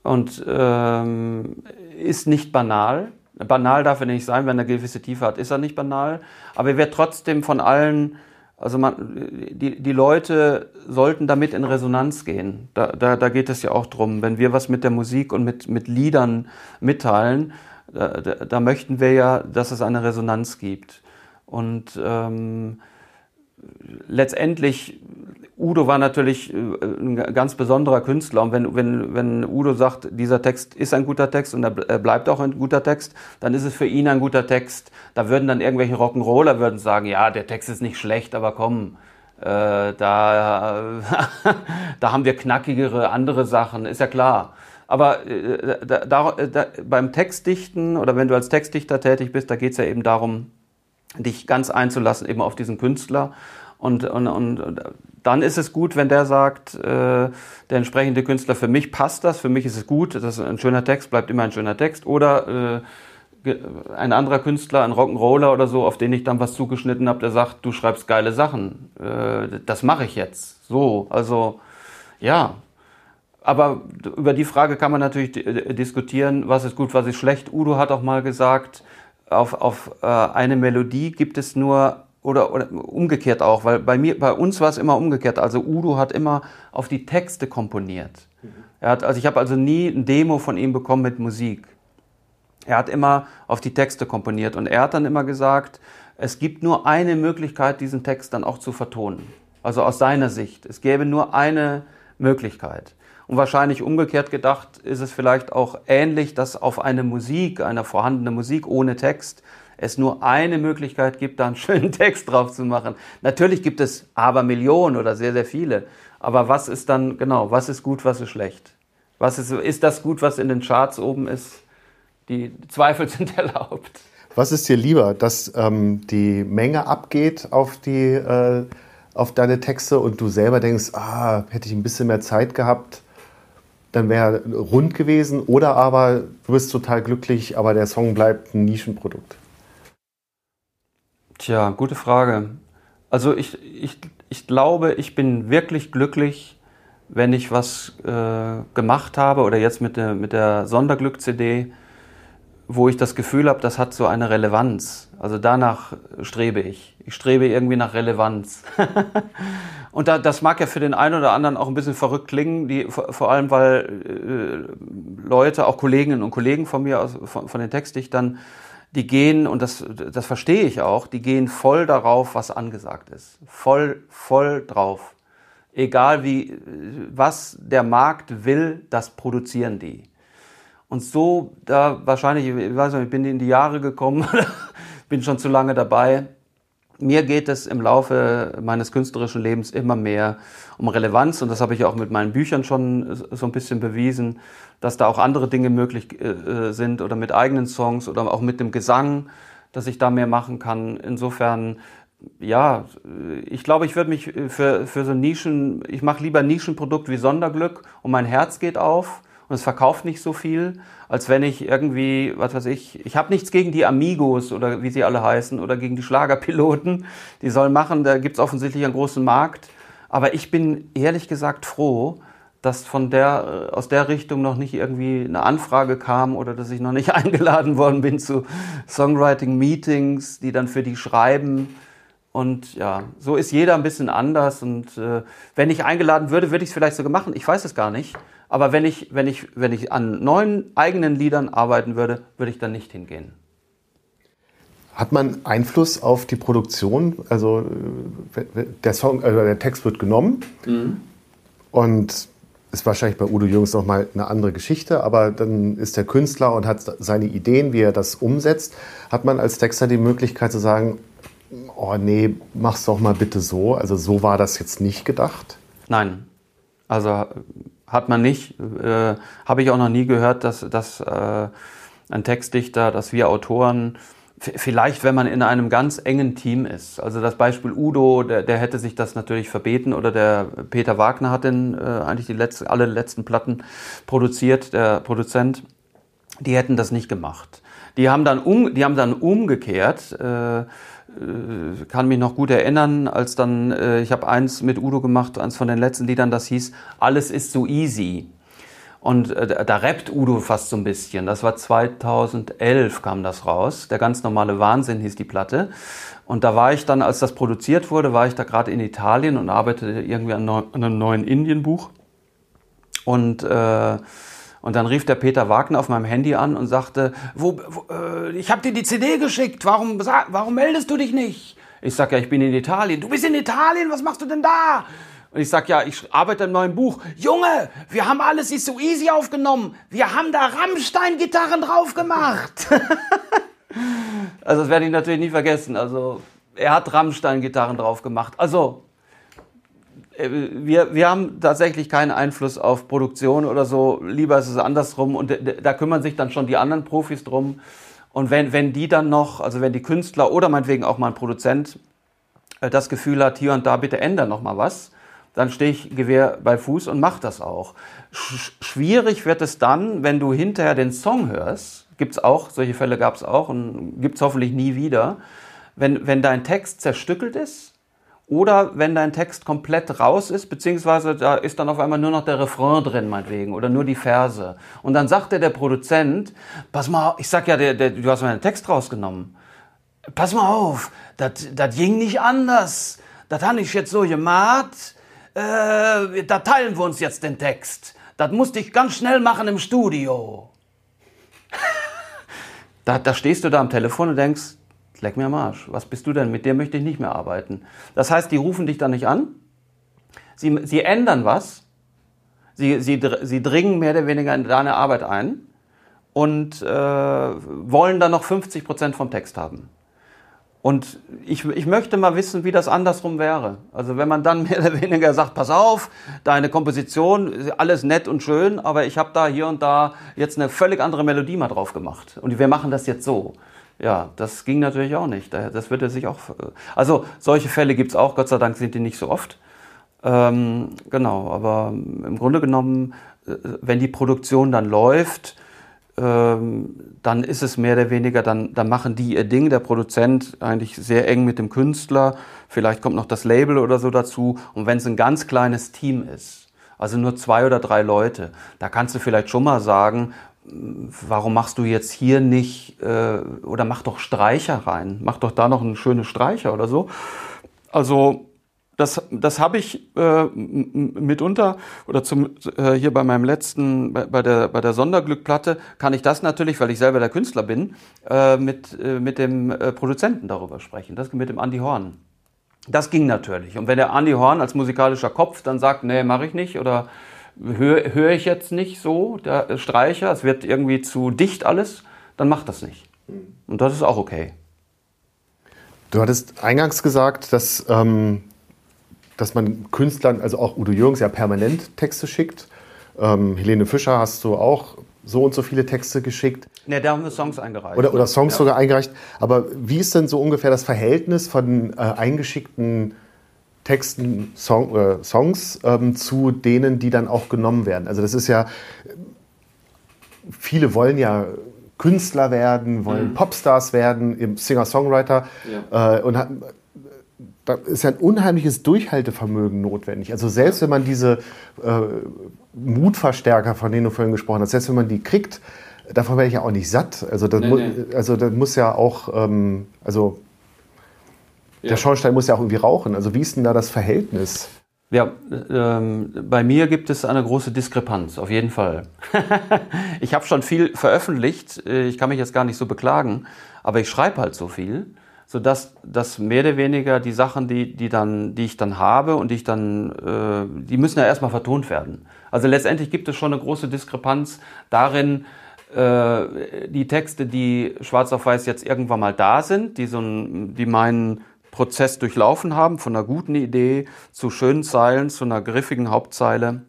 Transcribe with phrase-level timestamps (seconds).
[0.03, 1.63] und ähm,
[1.99, 3.13] ist nicht banal.
[3.35, 6.21] Banal darf er nicht sein, wenn er eine gewisse Tiefe hat, ist er nicht banal.
[6.55, 8.17] Aber er wird trotzdem von allen,
[8.57, 8.95] also man,
[9.51, 12.69] die, die Leute sollten damit in Resonanz gehen.
[12.75, 14.23] Da, da, da geht es ja auch drum.
[14.23, 16.49] Wenn wir was mit der Musik und mit, mit Liedern
[16.81, 17.53] mitteilen,
[17.93, 21.03] da, da, da möchten wir ja, dass es eine Resonanz gibt.
[21.47, 22.81] Und ähm,
[24.09, 25.01] letztendlich
[25.63, 28.43] Udo war natürlich äh, ein ganz besonderer Künstler.
[28.43, 32.29] Und wenn, wenn, wenn Udo sagt, dieser Text ist ein guter Text und er bleibt
[32.29, 34.91] auch ein guter Text, dann ist es für ihn ein guter Text.
[35.15, 38.97] Da würden dann irgendwelche Rock'n'Roller würden sagen, ja, der Text ist nicht schlecht, aber komm,
[39.41, 41.01] äh, da,
[42.01, 44.55] da haben wir knackigere andere Sachen, ist ja klar.
[44.89, 49.73] Aber äh, da, da, beim Textdichten oder wenn du als Textdichter tätig bist, da geht
[49.73, 50.51] es ja eben darum,
[51.19, 53.33] dich ganz einzulassen eben auf diesen Künstler.
[53.79, 54.81] Und, und, und
[55.23, 57.33] dann ist es gut, wenn der sagt, äh, der
[57.71, 60.85] entsprechende Künstler, für mich passt das, für mich ist es gut, das ist ein schöner
[60.85, 62.07] Text, bleibt immer ein schöner Text.
[62.07, 62.83] Oder
[63.45, 63.55] äh,
[63.97, 67.31] ein anderer Künstler, ein Rock'n'Roller oder so, auf den ich dann was zugeschnitten habe, der
[67.31, 68.91] sagt, du schreibst geile Sachen.
[69.01, 70.67] Äh, das mache ich jetzt.
[70.67, 71.61] So, also
[72.21, 72.55] ja.
[73.45, 73.81] Aber
[74.17, 77.53] über die Frage kann man natürlich diskutieren, was ist gut, was ist schlecht.
[77.53, 78.85] Udo hat auch mal gesagt,
[79.33, 84.19] auf, auf äh, eine Melodie gibt es nur oder, oder umgekehrt auch, weil bei mir,
[84.19, 85.39] bei uns war es immer umgekehrt.
[85.39, 88.29] Also Udo hat immer auf die Texte komponiert.
[88.43, 88.49] Mhm.
[88.81, 91.67] Er hat, also ich habe also nie ein Demo von ihm bekommen mit Musik.
[92.65, 95.81] Er hat immer auf die Texte komponiert und er hat dann immer gesagt,
[96.17, 99.27] es gibt nur eine Möglichkeit, diesen Text dann auch zu vertonen.
[99.65, 100.67] Also aus seiner Sicht.
[100.67, 101.83] Es gäbe nur eine
[102.19, 102.95] Möglichkeit.
[103.33, 108.31] Und wahrscheinlich umgekehrt gedacht ist es vielleicht auch ähnlich, dass auf eine Musik, eine vorhandene
[108.31, 109.43] Musik ohne Text,
[109.79, 112.95] es nur eine Möglichkeit gibt, da einen schönen Text drauf zu machen.
[113.23, 115.85] Natürlich gibt es aber Millionen oder sehr, sehr viele.
[116.21, 118.75] Aber was ist dann, genau, was ist gut, was ist schlecht?
[119.19, 121.55] Was ist, ist das gut, was in den Charts oben ist?
[122.29, 124.03] Die Zweifel sind erlaubt.
[124.35, 128.67] Was ist dir lieber, dass ähm, die Menge abgeht auf, die, äh,
[129.15, 133.01] auf deine Texte und du selber denkst, ah, hätte ich ein bisschen mehr Zeit gehabt,
[133.93, 138.65] dann wäre rund gewesen, oder aber du bist total glücklich, aber der Song bleibt ein
[138.65, 139.37] Nischenprodukt?
[141.39, 142.51] Tja, gute Frage.
[143.11, 143.99] Also ich, ich,
[144.31, 146.59] ich glaube, ich bin wirklich glücklich,
[147.09, 151.73] wenn ich was äh, gemacht habe oder jetzt mit der, mit der Sonderglück-CD,
[152.75, 155.11] wo ich das Gefühl habe, das hat so eine Relevanz.
[155.19, 156.97] Also danach strebe ich.
[157.05, 158.63] Ich strebe irgendwie nach Relevanz.
[159.93, 162.69] und da, das mag ja für den einen oder anderen auch ein bisschen verrückt klingen,
[162.69, 164.69] die, vor, allem weil
[165.25, 168.39] äh, Leute, auch Kolleginnen und Kollegen von mir, aus, von, von den Textdichtern,
[168.93, 173.39] die gehen, und das, das verstehe ich auch, die gehen voll darauf, was angesagt ist.
[173.47, 175.15] Voll, voll drauf.
[175.75, 176.59] Egal wie,
[177.15, 180.05] was der Markt will, das produzieren die.
[180.93, 184.27] Und so, da wahrscheinlich, ich weiß nicht, ich bin in die Jahre gekommen,
[185.09, 186.27] bin schon zu lange dabei.
[186.99, 190.37] Mir geht es im Laufe meines künstlerischen Lebens immer mehr
[190.77, 194.39] um Relevanz und das habe ich auch mit meinen Büchern schon so ein bisschen bewiesen
[194.83, 198.43] dass da auch andere Dinge möglich äh, äh, sind oder mit eigenen Songs oder auch
[198.43, 199.31] mit dem Gesang,
[199.71, 200.99] dass ich da mehr machen kann.
[200.99, 201.79] Insofern,
[202.39, 202.85] ja,
[203.47, 207.83] ich glaube, ich würde mich für, für so Nischen, ich mache lieber Nischenprodukt wie Sonderglück
[208.03, 212.33] und mein Herz geht auf und es verkauft nicht so viel, als wenn ich irgendwie,
[212.39, 215.77] was weiß ich, ich habe nichts gegen die Amigos oder wie sie alle heißen oder
[215.77, 217.05] gegen die Schlagerpiloten,
[217.43, 219.69] die sollen machen, da gibt es offensichtlich einen großen Markt.
[220.09, 222.21] Aber ich bin ehrlich gesagt froh,
[222.63, 226.71] dass von der, äh, aus der Richtung noch nicht irgendwie eine Anfrage kam oder dass
[226.71, 228.47] ich noch nicht eingeladen worden bin zu
[228.89, 231.77] Songwriting-Meetings, die dann für die schreiben.
[232.33, 234.63] Und ja, so ist jeder ein bisschen anders.
[234.63, 235.21] Und äh,
[235.55, 237.35] wenn ich eingeladen würde, würde ich es vielleicht sogar machen.
[237.37, 238.17] Ich weiß es gar nicht.
[238.53, 242.59] Aber wenn ich, wenn ich, wenn ich an neuen eigenen Liedern arbeiten würde, würde ich
[242.59, 243.33] dann nicht hingehen.
[244.95, 247.17] Hat man Einfluss auf die Produktion?
[247.31, 247.65] Also
[248.37, 250.99] äh, der Song, also der Text wird genommen mhm.
[251.71, 252.29] und
[252.73, 256.67] ist wahrscheinlich bei Udo Jürgens nochmal eine andere Geschichte, aber dann ist der Künstler und
[256.67, 258.75] hat seine Ideen, wie er das umsetzt.
[259.11, 260.99] Hat man als Texter die Möglichkeit zu sagen,
[261.75, 263.77] oh nee, mach's doch mal bitte so.
[263.77, 265.57] Also so war das jetzt nicht gedacht.
[265.89, 266.27] Nein,
[266.87, 267.25] also
[267.93, 268.59] hat man nicht.
[268.59, 271.49] Äh, Habe ich auch noch nie gehört, dass, dass äh,
[272.11, 273.99] ein Textdichter, dass wir Autoren
[274.57, 276.99] Vielleicht, wenn man in einem ganz engen Team ist.
[276.99, 281.31] Also das Beispiel Udo, der, der hätte sich das natürlich verbeten oder der Peter Wagner
[281.31, 283.63] hat denn äh, eigentlich die letzte, alle letzten Platten
[284.05, 285.63] produziert, der Produzent.
[286.41, 287.63] Die hätten das nicht gemacht.
[287.97, 290.65] Die haben dann, um, die haben dann umgekehrt, äh,
[291.89, 295.57] kann mich noch gut erinnern, als dann, äh, ich habe eins mit Udo gemacht, eins
[295.57, 298.29] von den letzten Liedern, das hieß, alles ist so easy.
[299.01, 301.27] Und äh, da rappt Udo fast so ein bisschen.
[301.27, 303.89] Das war 2011 kam das raus.
[303.89, 305.71] Der ganz normale Wahnsinn hieß die Platte.
[306.25, 309.37] Und da war ich dann, als das produziert wurde, war ich da gerade in Italien
[309.37, 311.91] und arbeitete irgendwie an, einem neuen Indienbuch.
[313.05, 313.99] Und äh,
[314.63, 318.31] und dann rief der Peter Wagner auf meinem Handy an und sagte, wo, wo äh,
[318.31, 321.57] ich habe dir die CD geschickt, warum, warum meldest du dich nicht?
[321.83, 323.01] Ich sag ja, ich bin in Italien.
[323.01, 324.85] Du bist in Italien, was machst du denn da?
[325.33, 327.01] Und ich sag ja, ich arbeite im neuen Buch.
[327.17, 329.75] Junge, wir haben alles ist so easy aufgenommen.
[329.91, 332.69] Wir haben da Rammstein-Gitarren drauf gemacht.
[334.45, 335.77] also das werde ich natürlich nie vergessen.
[335.77, 336.21] Also
[336.55, 338.35] er hat Rammstein-Gitarren drauf gemacht.
[338.37, 338.85] Also
[340.31, 344.03] wir, wir haben tatsächlich keinen Einfluss auf Produktion oder so.
[344.05, 345.17] Lieber ist es andersrum.
[345.17, 347.61] Und da kümmern sich dann schon die anderen Profis drum.
[348.13, 351.15] Und wenn, wenn die dann noch, also wenn die Künstler oder meinetwegen auch mal ein
[351.15, 351.79] Produzent
[352.61, 354.93] äh, das Gefühl hat, hier und da bitte ändern noch mal was,
[355.35, 357.75] dann stehe ich Gewehr bei Fuß und mache das auch.
[358.11, 362.99] Sch schwierig wird es dann, wenn du hinterher den Song hörst, gibt's auch, solche Fälle
[362.99, 365.17] gab's auch und gibt's hoffentlich nie wieder,
[365.75, 367.72] wenn, wenn dein Text zerstückelt ist
[368.27, 372.25] oder wenn dein Text komplett raus ist, beziehungsweise da ist dann auf einmal nur noch
[372.25, 374.57] der Refrain drin, meinetwegen, oder nur die Verse.
[374.83, 376.33] Und dann sagt dir der Produzent,
[376.71, 379.37] pass mal, ich sag ja, der, der, du hast meinen Text rausgenommen.
[380.15, 382.99] Pass mal auf, das ging nicht anders.
[383.29, 384.95] Das habe ich jetzt so gemacht
[385.35, 387.95] äh, da teilen wir uns jetzt den Text.
[388.17, 390.51] Das musste ich ganz schnell machen im Studio.
[392.85, 394.43] da, da stehst du da am Telefon und denkst,
[395.03, 396.31] leck mir am Arsch, was bist du denn?
[396.31, 397.63] Mit dir möchte ich nicht mehr arbeiten.
[397.95, 399.29] Das heißt, die rufen dich dann nicht an,
[400.37, 401.65] sie, sie ändern was,
[402.55, 405.41] sie, sie, sie dringen mehr oder weniger in deine Arbeit ein
[406.13, 409.69] und äh, wollen dann noch 50 Prozent vom Text haben.
[410.63, 413.57] Und ich, ich möchte mal wissen, wie das andersrum wäre.
[413.73, 415.91] Also wenn man dann mehr oder weniger sagt, pass auf,
[416.23, 420.49] deine Komposition, alles nett und schön, aber ich habe da hier und da jetzt eine
[420.49, 422.19] völlig andere Melodie mal drauf gemacht.
[422.23, 423.35] Und wir machen das jetzt so.
[423.83, 425.35] Ja, das ging natürlich auch nicht.
[425.35, 426.19] Das würde sich auch.
[426.77, 429.39] Also solche Fälle gibt's auch, Gott sei Dank sind die nicht so oft.
[430.05, 432.95] Ähm, genau, aber im Grunde genommen,
[433.27, 435.37] äh, wenn die Produktion dann läuft,
[435.97, 440.37] ähm, dann ist es mehr oder weniger, dann, dann machen die ihr Ding, der Produzent
[440.41, 442.17] eigentlich sehr eng mit dem Künstler,
[442.49, 444.39] vielleicht kommt noch das Label oder so dazu.
[444.55, 448.69] Und wenn es ein ganz kleines Team ist, also nur zwei oder drei Leute, da
[448.69, 450.15] kannst du vielleicht schon mal sagen,
[450.45, 455.49] warum machst du jetzt hier nicht, äh, oder mach doch Streicher rein, mach doch da
[455.49, 456.89] noch einen schönen Streicher oder so.
[457.71, 458.27] Also
[458.77, 464.23] das, das habe ich äh, mitunter oder zum, äh, hier bei meinem letzten, bei, bei,
[464.23, 467.77] der, bei der Sonderglückplatte, kann ich das natürlich, weil ich selber der Künstler bin,
[468.09, 471.99] äh, mit, äh, mit dem äh, Produzenten darüber sprechen, das mit dem Andy Horn.
[472.69, 473.59] Das ging natürlich.
[473.59, 476.89] Und wenn der Andy Horn als musikalischer Kopf dann sagt, nee, mache ich nicht oder
[477.41, 481.83] höre hör ich jetzt nicht so, der Streicher, es wird irgendwie zu dicht alles,
[482.17, 482.89] dann macht das nicht.
[483.47, 484.33] Und das ist auch okay.
[485.91, 488.23] Du hattest eingangs gesagt, dass ähm,
[489.17, 492.49] dass man Künstlern, also auch Udo Jürgens, ja permanent Texte schickt.
[492.99, 496.49] Ähm, Helene Fischer hast du auch so und so viele Texte geschickt.
[496.67, 497.79] Ne, da haben wir Songs eingereicht.
[497.79, 498.39] Oder, oder Songs ja.
[498.39, 498.91] sogar eingereicht.
[499.21, 502.95] Aber wie ist denn so ungefähr das Verhältnis von äh, eingeschickten
[503.65, 507.89] Texten, Song, äh, Songs ähm, zu denen, die dann auch genommen werden?
[507.89, 508.47] Also das ist ja,
[510.31, 511.27] viele wollen ja
[511.79, 513.15] Künstler werden, wollen mhm.
[513.15, 515.27] Popstars werden, Singer-Songwriter
[515.71, 515.99] ja.
[515.99, 516.29] äh, und hat,
[517.45, 520.13] da ist ja ein unheimliches Durchhaltevermögen notwendig.
[520.13, 521.19] Also selbst wenn man diese
[521.63, 521.81] äh,
[522.55, 525.41] Mutverstärker, von denen du vorhin gesprochen hast, selbst wenn man die kriegt,
[525.93, 527.05] davon werde ich ja auch nicht satt.
[527.11, 527.95] Also das, nee, nee.
[527.97, 530.21] Also das muss ja auch, ähm, also
[531.63, 531.71] ja.
[531.71, 532.95] der Schornstein muss ja auch irgendwie rauchen.
[532.95, 534.49] Also wie ist denn da das Verhältnis?
[534.91, 535.13] Ja,
[535.49, 538.83] ähm, bei mir gibt es eine große Diskrepanz, auf jeden Fall.
[540.01, 543.27] ich habe schon viel veröffentlicht, äh, ich kann mich jetzt gar nicht so beklagen,
[543.63, 544.95] aber ich schreibe halt so viel
[545.33, 549.31] sodass dass mehr oder weniger die Sachen, die, die, dann, die ich dann habe und
[549.31, 552.07] die ich dann, äh, die müssen ja erstmal vertont werden.
[552.31, 555.25] Also letztendlich gibt es schon eine große Diskrepanz darin,
[555.75, 560.55] äh, die Texte, die schwarz auf weiß jetzt irgendwann mal da sind, die, so ein,
[560.55, 561.23] die meinen
[561.53, 566.63] Prozess durchlaufen haben, von einer guten Idee zu schönen Zeilen, zu einer griffigen Hauptzeile,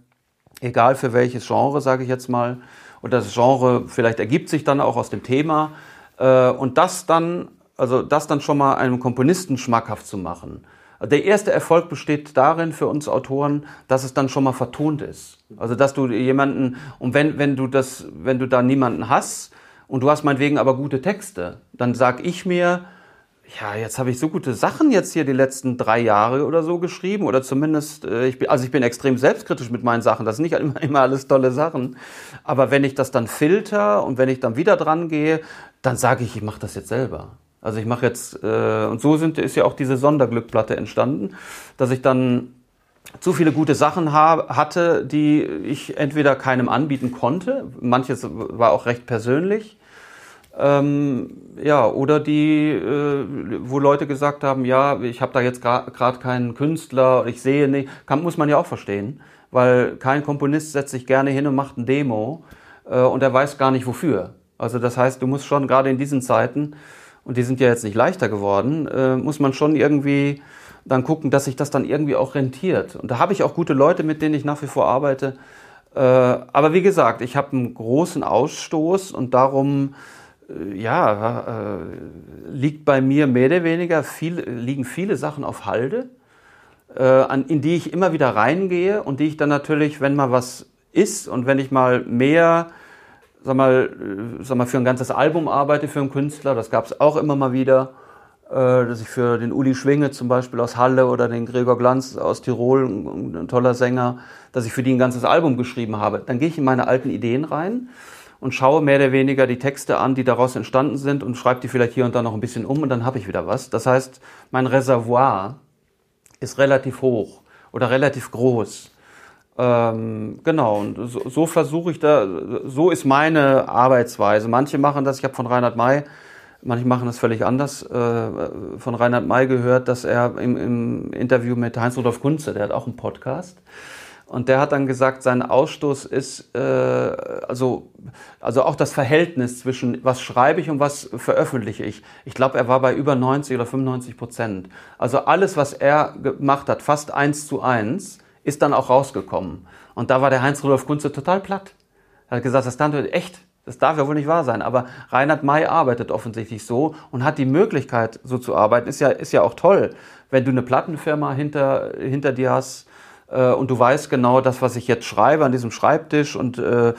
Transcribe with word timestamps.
egal 0.62 0.93
für 0.96 1.12
welches 1.13 1.48
Genre, 1.48 1.82
sage 1.82 2.04
ich 2.04 2.10
jetzt 2.10 2.30
mal. 2.30 2.60
Und 3.02 3.12
das 3.12 3.34
Genre 3.34 3.86
vielleicht 3.88 4.19
ergibt 4.19 4.50
sich 4.50 4.63
dann 4.63 4.80
auch 4.80 4.96
aus 4.96 5.10
dem 5.10 5.24
Thema. 5.24 5.72
Äh, 6.19 6.52
und 6.52 6.78
das 6.78 7.08
dann 7.08 7.48
also 7.78 8.04
das 8.04 8.28
dann 8.28 8.41
schon 8.41 8.58
mal 8.58 8.76
einem 8.76 9.00
Komponisten 9.00 9.58
schmackhaft 9.58 10.06
zu 10.06 10.17
machen. 10.17 10.65
Der 11.02 11.26
erste 11.26 11.52
Erfolg 11.52 11.89
besteht 11.89 12.38
darin 12.38 12.72
für 12.72 12.88
uns 12.88 13.10
Autoren, 13.10 13.65
dass 13.88 14.06
es 14.06 14.13
dann 14.13 14.30
schon 14.30 14.46
mal 14.46 14.54
vertont 14.54 15.02
ist. 15.02 15.39
Also 15.58 15.76
dass 15.76 15.93
du 15.93 16.08
jemanden 16.08 16.78
und 17.00 17.13
wenn 17.13 17.38
wenn 17.38 17.56
du 17.56 17.67
das 17.67 18.06
wenn 18.13 18.39
du 18.39 18.48
da 18.48 18.62
niemanden 18.62 19.10
hast 19.10 19.54
und 19.88 20.02
du 20.02 20.10
hast 20.10 20.24
meinetwegen 20.24 20.58
aber 20.58 20.78
gute 20.78 21.02
Texte, 21.02 21.62
dann 21.74 21.93
sag 21.93 22.26
ich 22.26 22.46
mir 22.46 22.86
ja, 23.60 23.75
jetzt 23.75 23.99
habe 23.99 24.10
ich 24.10 24.19
so 24.19 24.29
gute 24.29 24.53
Sachen 24.53 24.91
jetzt 24.91 25.13
hier 25.13 25.25
die 25.25 25.34
letzten 25.34 25.77
drei 25.77 25.99
Jahre 25.99 26.45
oder 26.45 26.63
so 26.63 26.79
geschrieben 26.79 27.25
oder 27.25 27.41
zumindest, 27.43 28.06
äh, 28.06 28.27
ich 28.27 28.39
bin, 28.39 28.49
also 28.49 28.63
ich 28.63 28.71
bin 28.71 28.84
extrem 28.84 29.17
selbstkritisch 29.17 29.69
mit 29.69 29.84
meinen 29.84 30.01
Sachen. 30.01 30.25
Das 30.25 30.38
sind 30.38 30.43
nicht 30.43 30.53
immer, 30.53 30.82
immer 30.82 31.01
alles 31.01 31.27
tolle 31.27 31.51
Sachen. 31.51 31.97
Aber 32.43 32.71
wenn 32.71 32.84
ich 32.84 32.95
das 32.95 33.12
dann 33.12 33.27
filter 33.27 34.03
und 34.06 34.17
wenn 34.17 34.29
ich 34.29 34.39
dann 34.39 34.56
wieder 34.56 34.77
dran 34.77 35.10
gehe, 35.10 35.41
dann 35.82 35.97
sage 35.97 36.23
ich, 36.23 36.36
ich 36.36 36.41
mache 36.41 36.60
das 36.60 36.75
jetzt 36.75 36.88
selber. 36.88 37.38
Also 37.62 37.79
ich 37.79 37.86
mache 37.86 38.06
jetzt, 38.06 38.43
äh, 38.43 38.86
und 38.86 39.01
so 39.01 39.17
sind, 39.17 39.38
ist 39.38 39.56
ja 39.56 39.65
auch 39.65 39.73
diese 39.73 39.97
Sonderglückplatte 39.97 40.75
entstanden, 40.75 41.36
dass 41.77 41.91
ich 41.91 42.01
dann 42.01 42.53
zu 43.19 43.34
viele 43.34 43.51
gute 43.51 43.75
Sachen 43.75 44.13
hab, 44.13 44.49
hatte, 44.56 45.06
die 45.06 45.43
ich 45.43 45.97
entweder 45.97 46.36
keinem 46.36 46.69
anbieten 46.69 47.12
konnte, 47.12 47.65
manches 47.79 48.25
war 48.32 48.71
auch 48.71 48.86
recht 48.86 49.06
persönlich, 49.06 49.77
ähm, 50.58 51.38
ja, 51.62 51.88
oder 51.88 52.20
die, 52.20 52.70
äh, 52.72 53.26
wo 53.62 53.80
Leute 53.80 54.06
gesagt 54.06 54.44
haben, 54.44 54.66
ja, 54.66 55.02
ich 55.02 55.22
habe 55.22 55.34
da 55.34 55.42
jetzt 55.42 55.62
gerade 55.62 56.20
keinen 56.20 56.54
Künstler, 56.54 57.26
ich 57.26 57.42
sehe 57.42 57.68
nicht, 57.68 57.89
kann, 58.06 58.22
muss 58.22 58.38
man 58.38 58.50
ja 58.50 58.58
auch 58.58 58.66
verstehen, 58.66 59.22
weil 59.52 59.96
kein 59.98 60.24
Komponist 60.24 60.72
setzt 60.72 60.92
sich 60.92 61.08
gerne 61.08 61.32
hin 61.32 61.48
und 61.48 61.56
macht 61.56 61.78
ein 61.78 61.86
Demo 61.86 62.44
äh, 62.89 63.00
und 63.00 63.24
er 63.24 63.34
weiß 63.34 63.58
gar 63.58 63.72
nicht 63.72 63.88
wofür. 63.88 64.36
Also 64.58 64.80
das 64.80 64.98
heißt, 64.98 65.22
du 65.22 65.28
musst 65.28 65.46
schon 65.46 65.68
gerade 65.68 65.89
in 65.89 65.98
diesen 65.98 66.22
Zeiten 66.22 66.76
und 67.24 67.38
die 67.38 67.44
sind 67.44 67.60
ja 67.60 67.68
jetzt 67.68 67.84
nicht 67.84 67.96
leichter 67.96 68.30
geworden, 68.30 68.88
äh, 68.88 69.16
muss 69.16 69.39
man 69.39 69.54
schon 69.54 69.76
irgendwie 69.76 70.42
dann 70.86 71.04
gucken, 71.04 71.32
dass 71.32 71.46
sich 71.46 71.56
das 71.56 71.72
dann 71.72 71.86
irgendwie 71.86 72.16
auch 72.16 72.36
rentiert. 72.36 72.96
Und 72.96 73.10
da 73.10 73.18
habe 73.18 73.34
ich 73.34 73.42
auch 73.42 73.56
gute 73.56 73.74
Leute, 73.74 74.04
mit 74.04 74.22
denen 74.22 74.36
ich 74.36 74.46
nach 74.46 74.62
wie 74.62 74.68
vor 74.68 74.88
arbeite. 74.88 75.38
Äh, 75.96 76.00
aber 76.00 76.74
wie 76.74 76.82
gesagt, 76.82 77.22
ich 77.22 77.36
habe 77.36 77.54
einen 77.54 77.74
großen 77.74 78.24
Ausstoß 78.24 79.12
und 79.12 79.34
darum 79.34 79.96
ja, 80.74 81.78
äh, 81.78 82.52
liegt 82.52 82.86
bei 82.86 83.02
mir 83.02 83.28
mehr 83.28 83.48
oder 83.48 83.63
weniger 83.63 84.04
viel, 84.04 84.39
liegen 84.50 84.86
viele 84.86 85.16
Sachen 85.16 85.44
auf 85.44 85.66
Halde, 85.66 86.10
äh, 86.96 87.04
an, 87.04 87.46
in 87.46 87.62
die 87.62 87.76
ich 87.76 87.94
immer 87.94 88.13
wieder 88.13 88.36
reingehe 88.36 89.04
und 89.04 89.20
die 89.20 89.28
ich 89.28 89.38
dann 89.38 89.50
natürlich, 89.50 90.02
wenn 90.02 90.16
mal 90.16 90.32
was 90.32 90.68
ist 90.92 91.28
und 91.28 91.46
wenn 91.46 91.60
ich 91.60 91.72
mal 91.72 92.04
mehr 92.04 92.68
sag 93.44 93.56
mal, 93.56 93.89
äh, 94.39 94.44
sag 94.44 94.58
mal, 94.58 94.68
für 94.68 94.78
ein 94.78 94.86
ganzes 94.86 95.12
Album 95.12 95.48
arbeite 95.48 95.88
für 95.88 96.00
einen 96.00 96.12
Künstler. 96.12 96.56
Das 96.56 96.70
gab 96.70 96.86
es 96.86 97.00
auch 97.00 97.18
immer 97.18 97.36
mal 97.36 97.52
wieder, 97.52 97.92
äh, 98.50 98.54
dass 98.54 99.02
ich 99.02 99.08
für 99.08 99.38
den 99.38 99.52
Uli 99.52 99.76
Schwinge 99.76 100.12
zum 100.12 100.28
Beispiel 100.28 100.60
aus 100.60 100.78
Halle 100.78 101.08
oder 101.08 101.28
den 101.28 101.46
Gregor 101.46 101.78
Glanz 101.78 102.18
aus 102.18 102.42
Tirol, 102.42 102.86
ein, 102.86 103.36
ein 103.36 103.48
toller 103.48 103.74
Sänger, 103.74 104.20
dass 104.52 104.66
ich 104.66 104.74
für 104.74 104.84
die 104.84 104.94
ein 104.94 105.00
ganzes 105.00 105.26
Album 105.26 105.58
geschrieben 105.58 105.98
habe. 105.98 106.22
Dann 106.26 106.39
gehe 106.39 106.48
ich 106.48 106.58
in 106.58 106.63
meine 106.63 106.88
alten 106.88 107.10
Ideen 107.10 107.44
rein 107.44 107.89
und 108.43 108.53
schaue 108.53 108.82
mehr 108.82 108.97
oder 108.97 109.13
weniger 109.13 109.47
die 109.47 109.58
Texte 109.58 109.97
an, 109.97 110.15
die 110.15 110.25
daraus 110.25 110.58
entstanden 110.58 110.97
sind 110.97 111.23
und 111.23 111.36
schreibe 111.36 111.62
die 111.62 111.69
vielleicht 111.69 111.93
hier 111.93 112.03
und 112.03 112.13
da 112.13 112.21
noch 112.21 112.34
ein 112.34 112.41
bisschen 112.41 112.65
um 112.65 112.82
und 112.82 112.89
dann 112.89 113.06
habe 113.06 113.17
ich 113.17 113.25
wieder 113.25 113.47
was. 113.47 113.69
Das 113.69 113.86
heißt, 113.86 114.19
mein 114.51 114.67
Reservoir 114.67 115.56
ist 116.41 116.58
relativ 116.58 117.01
hoch 117.01 117.41
oder 117.71 117.89
relativ 117.89 118.32
groß. 118.32 118.91
Ähm, 119.58 120.39
genau, 120.43 120.82
und 120.82 121.08
so, 121.10 121.29
so 121.29 121.45
versuche 121.45 121.91
ich 121.91 121.99
da, 121.99 122.27
so 122.65 122.91
ist 122.91 123.06
meine 123.06 123.69
Arbeitsweise. 123.69 124.49
Manche 124.49 124.77
machen 124.77 125.06
das, 125.06 125.19
ich 125.19 125.23
habe 125.23 125.36
von 125.36 125.47
Reinhard 125.47 125.77
May, 125.77 126.03
manche 126.63 126.86
machen 126.86 127.06
das 127.06 127.19
völlig 127.19 127.45
anders, 127.45 127.84
äh, 127.84 128.49
von 128.77 128.95
Reinhard 128.95 129.25
May 129.25 129.47
gehört, 129.47 129.88
dass 129.88 130.03
er 130.03 130.38
im, 130.38 130.58
im 130.58 131.13
Interview 131.13 131.56
mit 131.56 131.77
Heinz-Rudolf 131.77 132.19
Kunze, 132.19 132.53
der 132.53 132.63
hat 132.63 132.71
auch 132.71 132.88
einen 132.88 132.97
Podcast, 132.97 133.62
und 134.34 134.50
der 134.50 134.60
hat 134.60 134.72
dann 134.72 134.88
gesagt, 134.88 135.22
sein 135.22 135.43
Ausstoß 135.43 136.06
ist, 136.06 136.56
äh, 136.56 136.60
also, 136.60 137.91
also 138.39 138.63
auch 138.63 138.76
das 138.76 138.91
Verhältnis 138.91 139.60
zwischen 139.60 140.04
was 140.04 140.22
schreibe 140.22 140.60
ich 140.60 140.72
und 140.72 140.80
was 140.80 141.08
veröffentliche 141.15 141.84
ich. 141.84 142.02
Ich 142.26 142.34
glaube, 142.34 142.58
er 142.58 142.67
war 142.67 142.80
bei 142.80 142.96
über 142.96 143.13
90 143.13 143.54
oder 143.54 143.67
95 143.67 144.17
Prozent. 144.17 144.69
Also 144.98 145.19
alles, 145.19 145.56
was 145.56 145.74
er 145.74 146.15
gemacht 146.19 146.67
hat, 146.67 146.82
fast 146.82 147.13
eins 147.13 147.46
zu 147.46 147.62
eins, 147.62 148.17
ist 148.43 148.63
dann 148.63 148.74
auch 148.74 148.89
rausgekommen. 148.89 149.67
Und 149.93 150.10
da 150.10 150.19
war 150.19 150.32
der 150.32 150.41
Heinz-Rudolf 150.41 150.88
Kunze 150.88 151.12
total 151.12 151.39
platt. 151.39 151.76
Er 152.32 152.38
hat 152.38 152.43
gesagt, 152.43 152.65
das 152.65 152.80
kann 152.80 152.91
echt, 153.06 153.38
das 153.67 153.78
darf 153.78 154.00
ja 154.00 154.08
wohl 154.08 154.15
nicht 154.15 154.28
wahr 154.28 154.46
sein. 154.46 154.63
Aber 154.63 154.88
Reinhard 155.10 155.43
May 155.43 155.67
arbeitet 155.67 156.10
offensichtlich 156.10 156.65
so 156.65 156.96
und 157.12 157.24
hat 157.24 157.38
die 157.38 157.46
Möglichkeit, 157.46 158.19
so 158.24 158.39
zu 158.39 158.56
arbeiten. 158.56 158.89
Ist 158.89 159.00
ja, 159.00 159.10
ist 159.10 159.32
ja 159.32 159.43
auch 159.43 159.54
toll, 159.54 159.91
wenn 160.32 160.43
du 160.43 160.50
eine 160.50 160.63
Plattenfirma 160.63 161.34
hinter, 161.34 161.91
hinter 162.00 162.32
dir 162.32 162.50
hast 162.50 162.88
äh, 163.34 163.52
und 163.54 163.69
du 163.72 163.78
weißt 163.78 164.10
genau, 164.10 164.41
das, 164.41 164.62
was 164.62 164.76
ich 164.76 164.88
jetzt 164.88 165.06
schreibe 165.06 165.46
an 165.46 165.52
diesem 165.52 165.72
Schreibtisch 165.72 166.36
und 166.36 166.58
äh, 166.58 166.89
äh 166.89 166.93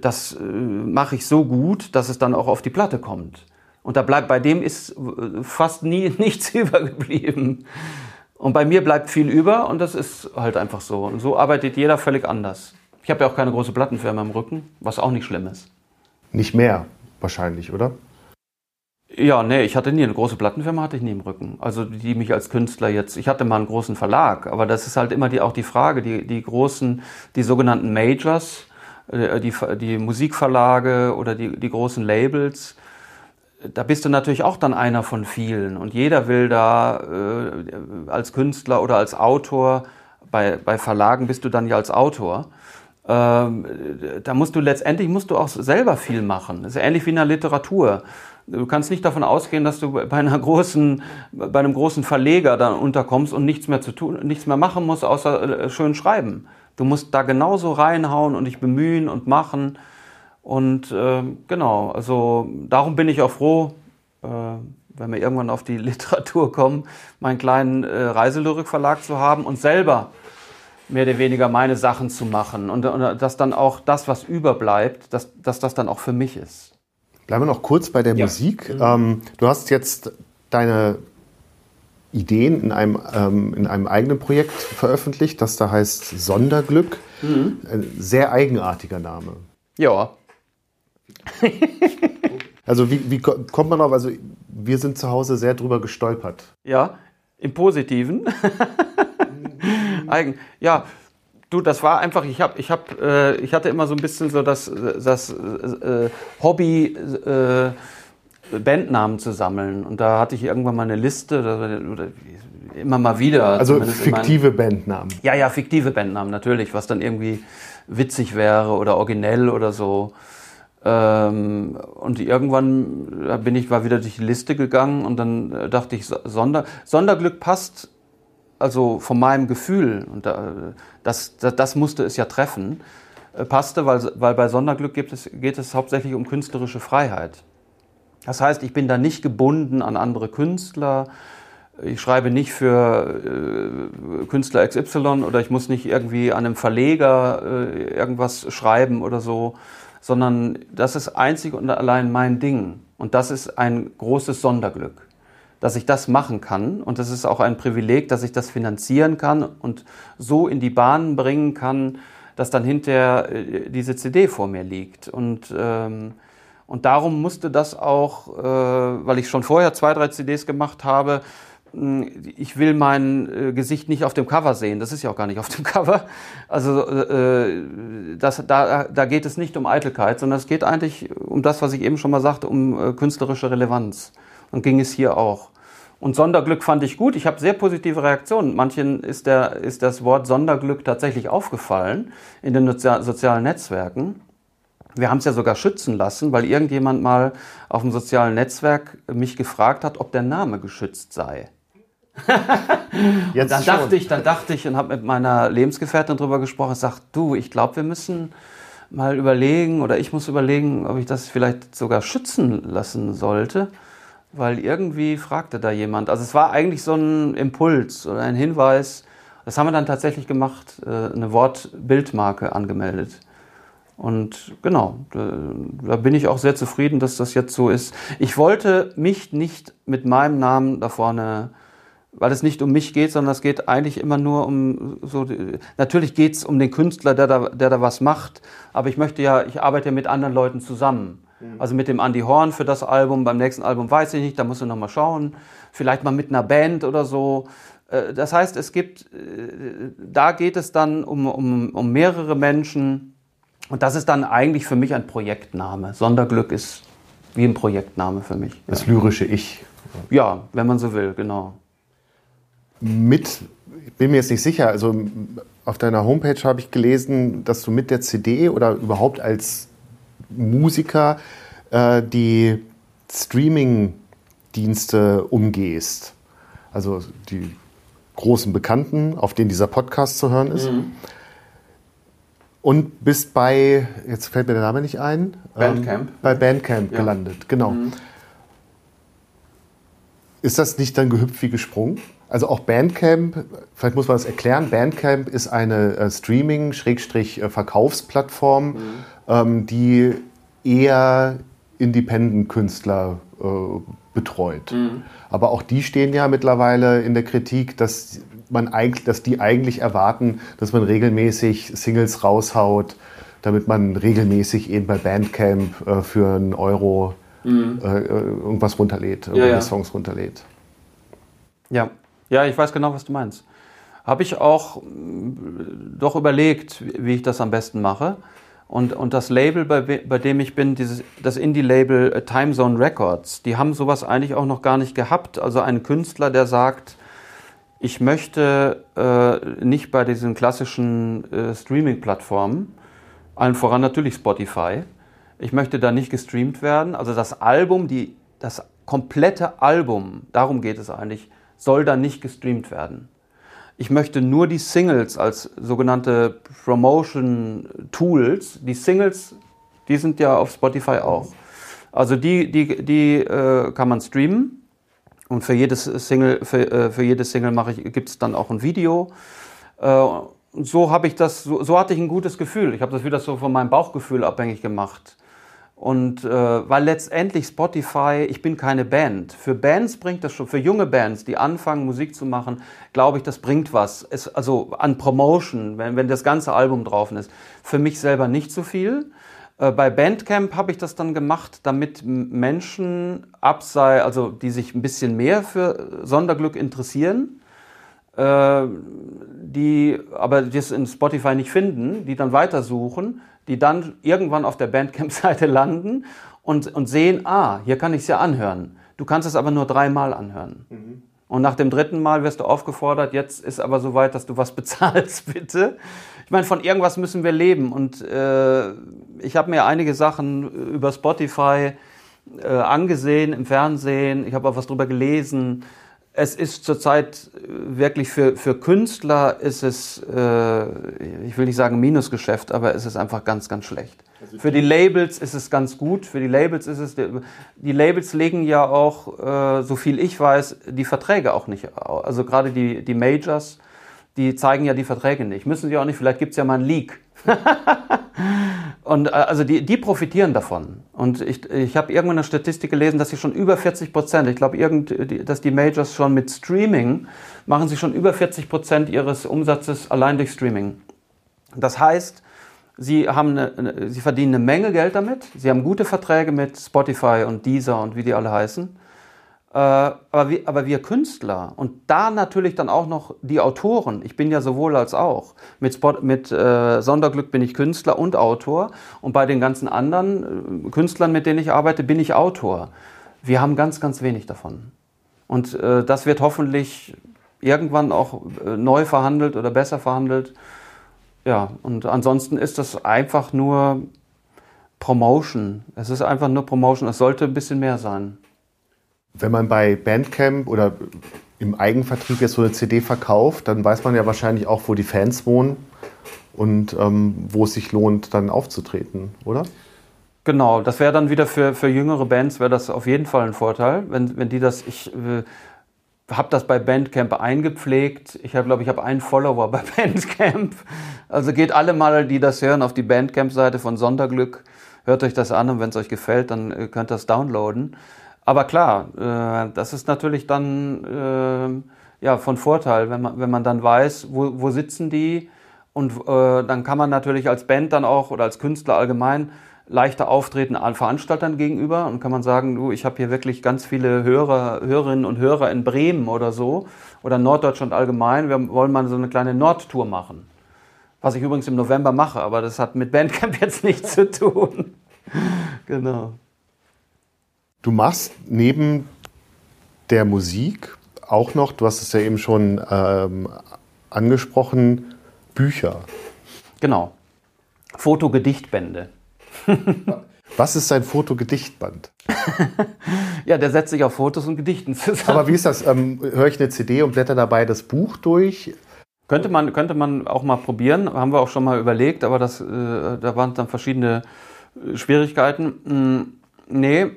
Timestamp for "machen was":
549.86-551.14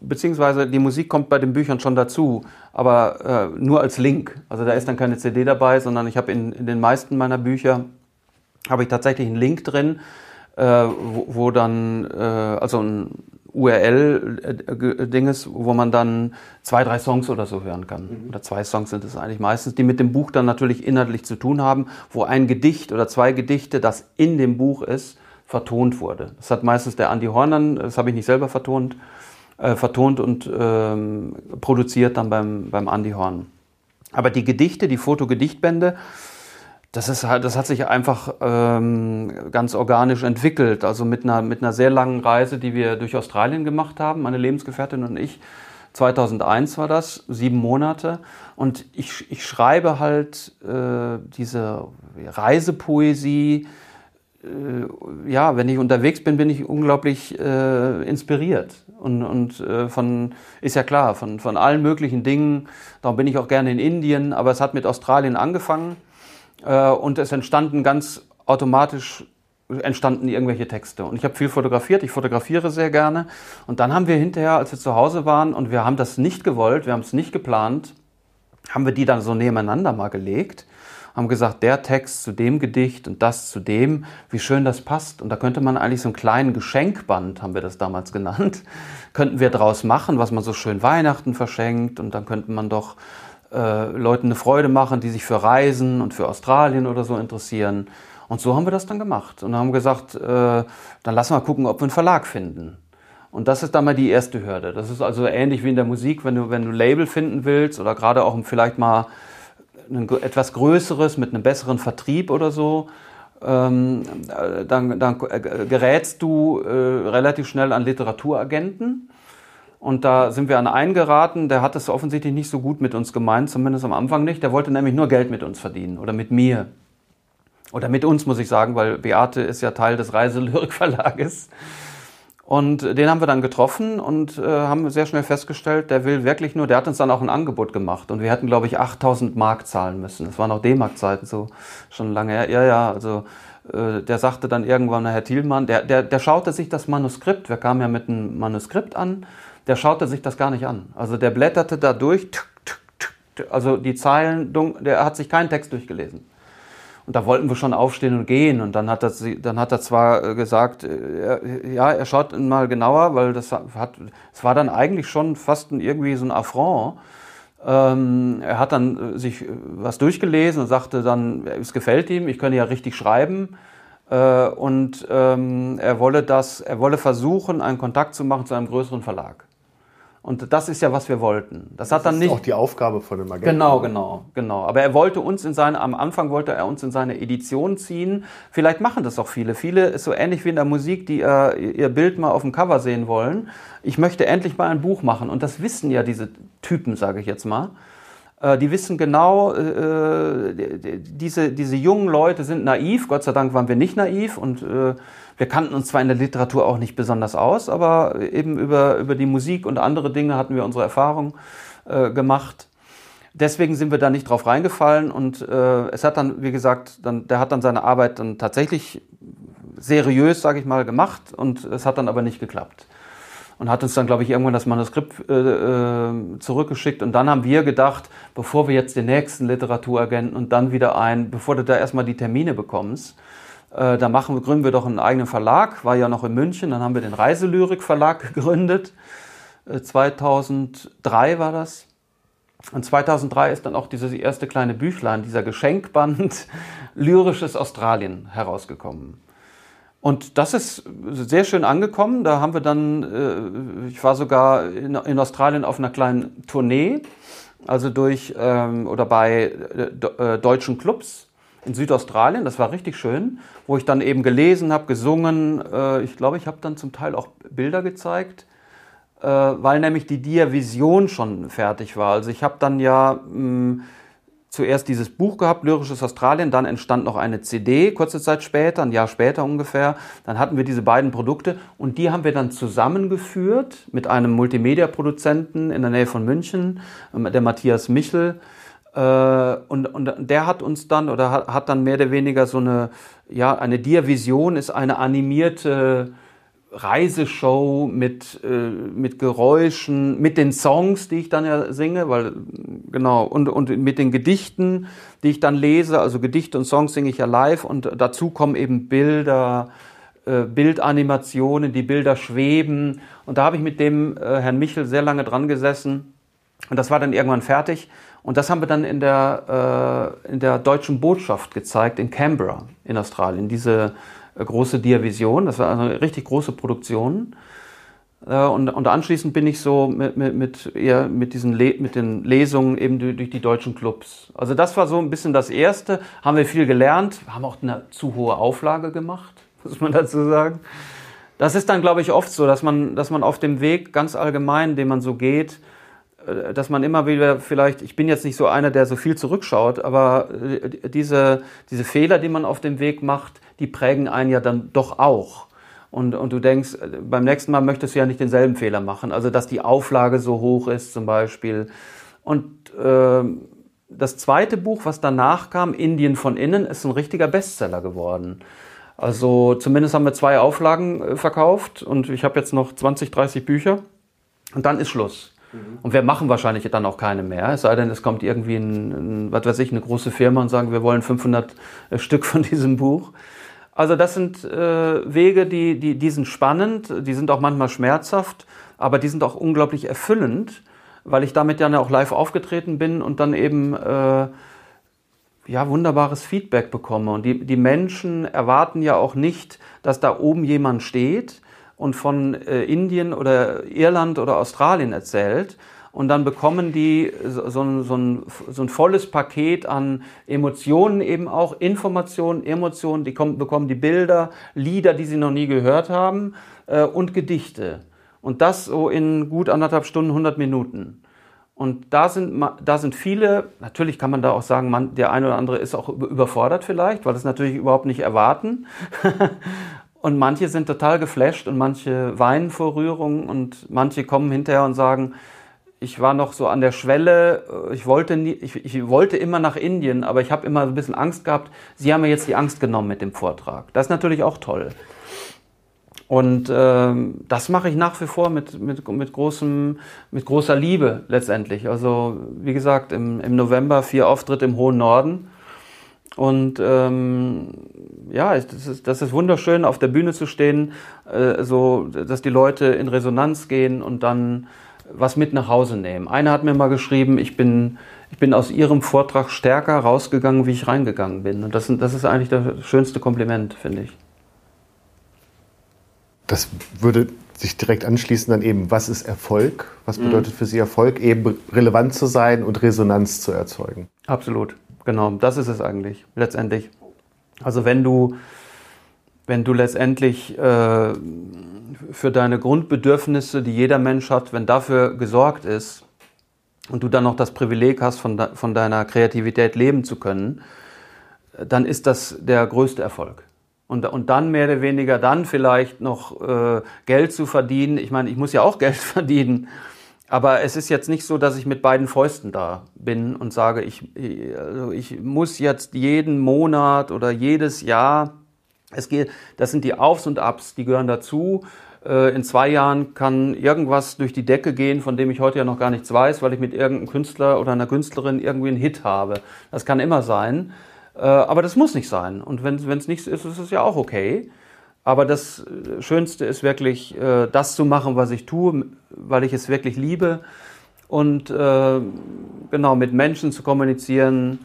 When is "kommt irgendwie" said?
378.02-378.56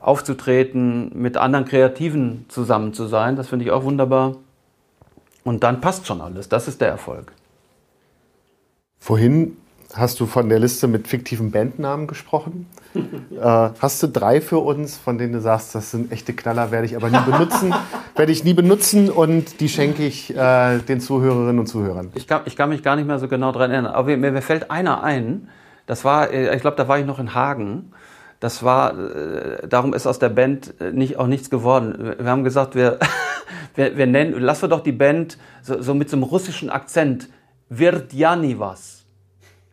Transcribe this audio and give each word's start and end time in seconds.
aufzutreten, 0.00 1.10
mit 1.14 1.38
anderen 1.38 1.64
Kreativen 1.64 2.44
zusammen 2.48 2.92
zu 2.92 3.06
sein, 3.06 3.36
das 3.36 3.48
finde 3.48 3.64
ich 3.64 3.70
auch 3.70 3.84
wunderbar. 3.84 4.36
Und 5.44 5.62
dann 5.62 5.80
passt 5.80 6.06
schon 6.06 6.20
alles. 6.20 6.50
Das 6.50 6.68
ist 6.68 6.82
der 6.82 6.88
Erfolg. 6.88 7.32
Vorhin 8.98 9.56
hast 9.96 10.20
du 10.20 10.26
von 10.26 10.48
der 10.48 10.58
Liste 10.58 10.88
mit 10.88 11.08
fiktiven 11.08 11.50
Bandnamen 11.50 12.06
gesprochen. 12.06 12.66
äh, 12.94 13.00
hast 13.40 14.02
du 14.02 14.08
drei 14.08 14.40
für 14.40 14.58
uns, 14.58 14.96
von 14.96 15.18
denen 15.18 15.32
du 15.32 15.40
sagst, 15.40 15.74
das 15.74 15.90
sind 15.90 16.12
echte 16.12 16.32
Knaller, 16.32 16.70
werde 16.70 16.86
ich 16.86 16.96
aber 16.96 17.10
nie 17.10 17.20
benutzen, 17.24 17.74
werde 18.16 18.32
ich 18.32 18.44
nie 18.44 18.54
benutzen 18.54 19.10
und 19.10 19.60
die 19.60 19.68
schenke 19.68 20.04
ich 20.04 20.34
äh, 20.36 20.78
den 20.78 21.00
Zuhörerinnen 21.00 21.58
und 21.58 21.66
Zuhörern. 21.66 22.10
Ich 22.14 22.26
kann, 22.26 22.42
ich 22.44 22.56
kann 22.56 22.68
mich 22.68 22.82
gar 22.82 22.96
nicht 22.96 23.06
mehr 23.06 23.18
so 23.18 23.28
genau 23.28 23.52
daran 23.52 23.70
erinnern, 23.70 23.92
aber 23.92 24.16
mir, 24.16 24.32
mir 24.32 24.42
fällt 24.42 24.70
einer 24.70 25.02
ein. 25.02 25.48
Das 25.86 26.04
war, 26.04 26.30
äh, 26.30 26.54
ich 26.54 26.60
glaube, 26.60 26.76
da 26.76 26.88
war 26.88 26.98
ich 26.98 27.06
noch 27.06 27.18
in 27.18 27.34
Hagen. 27.34 27.92
Das 28.40 28.62
war, 28.62 28.98
äh, 28.98 29.66
darum 29.66 29.94
ist 29.94 30.06
aus 30.06 30.18
der 30.18 30.28
Band 30.28 30.74
äh, 30.80 30.92
nicht, 30.92 31.16
auch 31.18 31.26
nichts 31.26 31.50
geworden. 31.50 32.14
Wir 32.18 32.30
haben 32.30 32.44
gesagt, 32.44 32.74
wir, 32.74 32.98
wir, 33.74 33.96
wir 33.96 34.06
nennen, 34.06 34.38
lassen 34.40 34.62
wir 34.62 34.68
doch 34.68 34.82
die 34.82 34.92
Band 34.92 35.38
so, 35.62 35.80
so 35.80 35.94
mit 35.94 36.10
so 36.10 36.16
einem 36.16 36.24
russischen 36.24 36.70
Akzent. 36.70 37.28
Wird 37.70 38.12
ja 38.12 38.36
nie 38.36 38.58
was. 38.58 38.93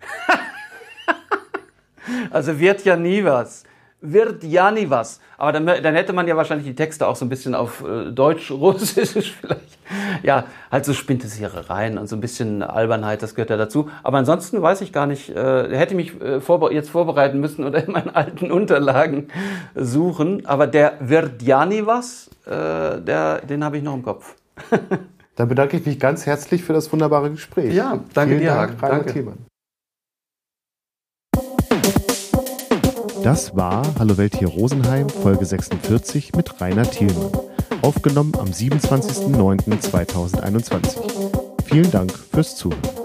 also 2.32 2.60
wird 2.60 2.84
ja 2.84 2.96
nie 2.96 3.24
was. 3.24 3.64
Wird 4.04 4.44
ja 4.44 4.72
nie 4.72 4.90
was. 4.90 5.20
Aber 5.38 5.52
dann, 5.52 5.66
dann 5.66 5.96
hätte 5.96 6.12
man 6.12 6.28
ja 6.28 6.36
wahrscheinlich 6.36 6.68
die 6.68 6.76
Texte 6.76 7.08
auch 7.08 7.16
so 7.16 7.26
ein 7.26 7.30
bisschen 7.30 7.54
auf 7.54 7.84
äh, 7.84 8.12
Deutsch, 8.12 8.50
Russisch 8.52 9.36
vielleicht. 9.40 9.78
Ja, 10.24 10.46
halt 10.72 10.86
so 10.86 10.94
Spintesierereien 10.94 11.98
und 11.98 12.08
so 12.08 12.16
ein 12.16 12.22
bisschen 12.22 12.64
Albernheit, 12.64 13.22
das 13.22 13.36
gehört 13.36 13.50
ja 13.50 13.58
dazu. 13.58 13.90
Aber 14.04 14.18
ansonsten 14.18 14.62
weiß 14.62 14.82
ich 14.82 14.94
gar 14.94 15.06
nicht, 15.06 15.30
äh, 15.30 15.76
hätte 15.76 15.96
mich 15.96 16.20
äh, 16.22 16.42
vorbe 16.42 16.74
jetzt 16.74 16.90
vorbereiten 16.90 17.40
müssen 17.40 17.66
oder 17.66 17.84
in 17.86 17.92
meinen 17.92 18.10
alten 18.10 18.52
Unterlagen 18.52 19.28
suchen. 19.76 20.46
Aber 20.46 20.68
der 20.68 20.94
wird 21.00 21.42
ja 21.44 21.66
nie 21.66 21.86
was, 21.86 22.30
äh, 22.46 23.02
der, 23.02 23.42
den 23.42 23.64
habe 23.64 23.78
ich 23.78 23.84
noch 23.84 23.94
im 23.94 24.04
Kopf. 24.04 24.36
Dann 25.36 25.48
bedanke 25.48 25.78
ich 25.78 25.86
mich 25.86 26.00
ganz 26.00 26.26
herzlich 26.26 26.64
für 26.64 26.74
das 26.74 26.92
wunderbare 26.92 27.32
Gespräch. 27.32 27.74
Ja, 27.74 28.00
danke 28.14 28.36
Vielen 28.36 28.42
dir, 28.42 28.54
Dank, 28.54 28.82
Rainer 28.82 28.96
danke. 28.96 29.14
Thielmann. 29.14 29.51
Das 33.24 33.56
war 33.56 33.84
Hallo 34.00 34.18
Welt 34.18 34.38
hier 34.38 34.48
Rosenheim, 34.48 35.08
Folge 35.08 35.46
46 35.46 36.34
mit 36.36 36.60
Rainer 36.60 36.90
Thielmann. 36.90 37.30
Aufgenommen 37.84 38.34
am 38.40 38.48
27.09.2021. 38.48 40.98
Vielen 41.66 41.92
Dank 41.92 42.12
fürs 42.32 42.56
Zuhören. 42.56 43.01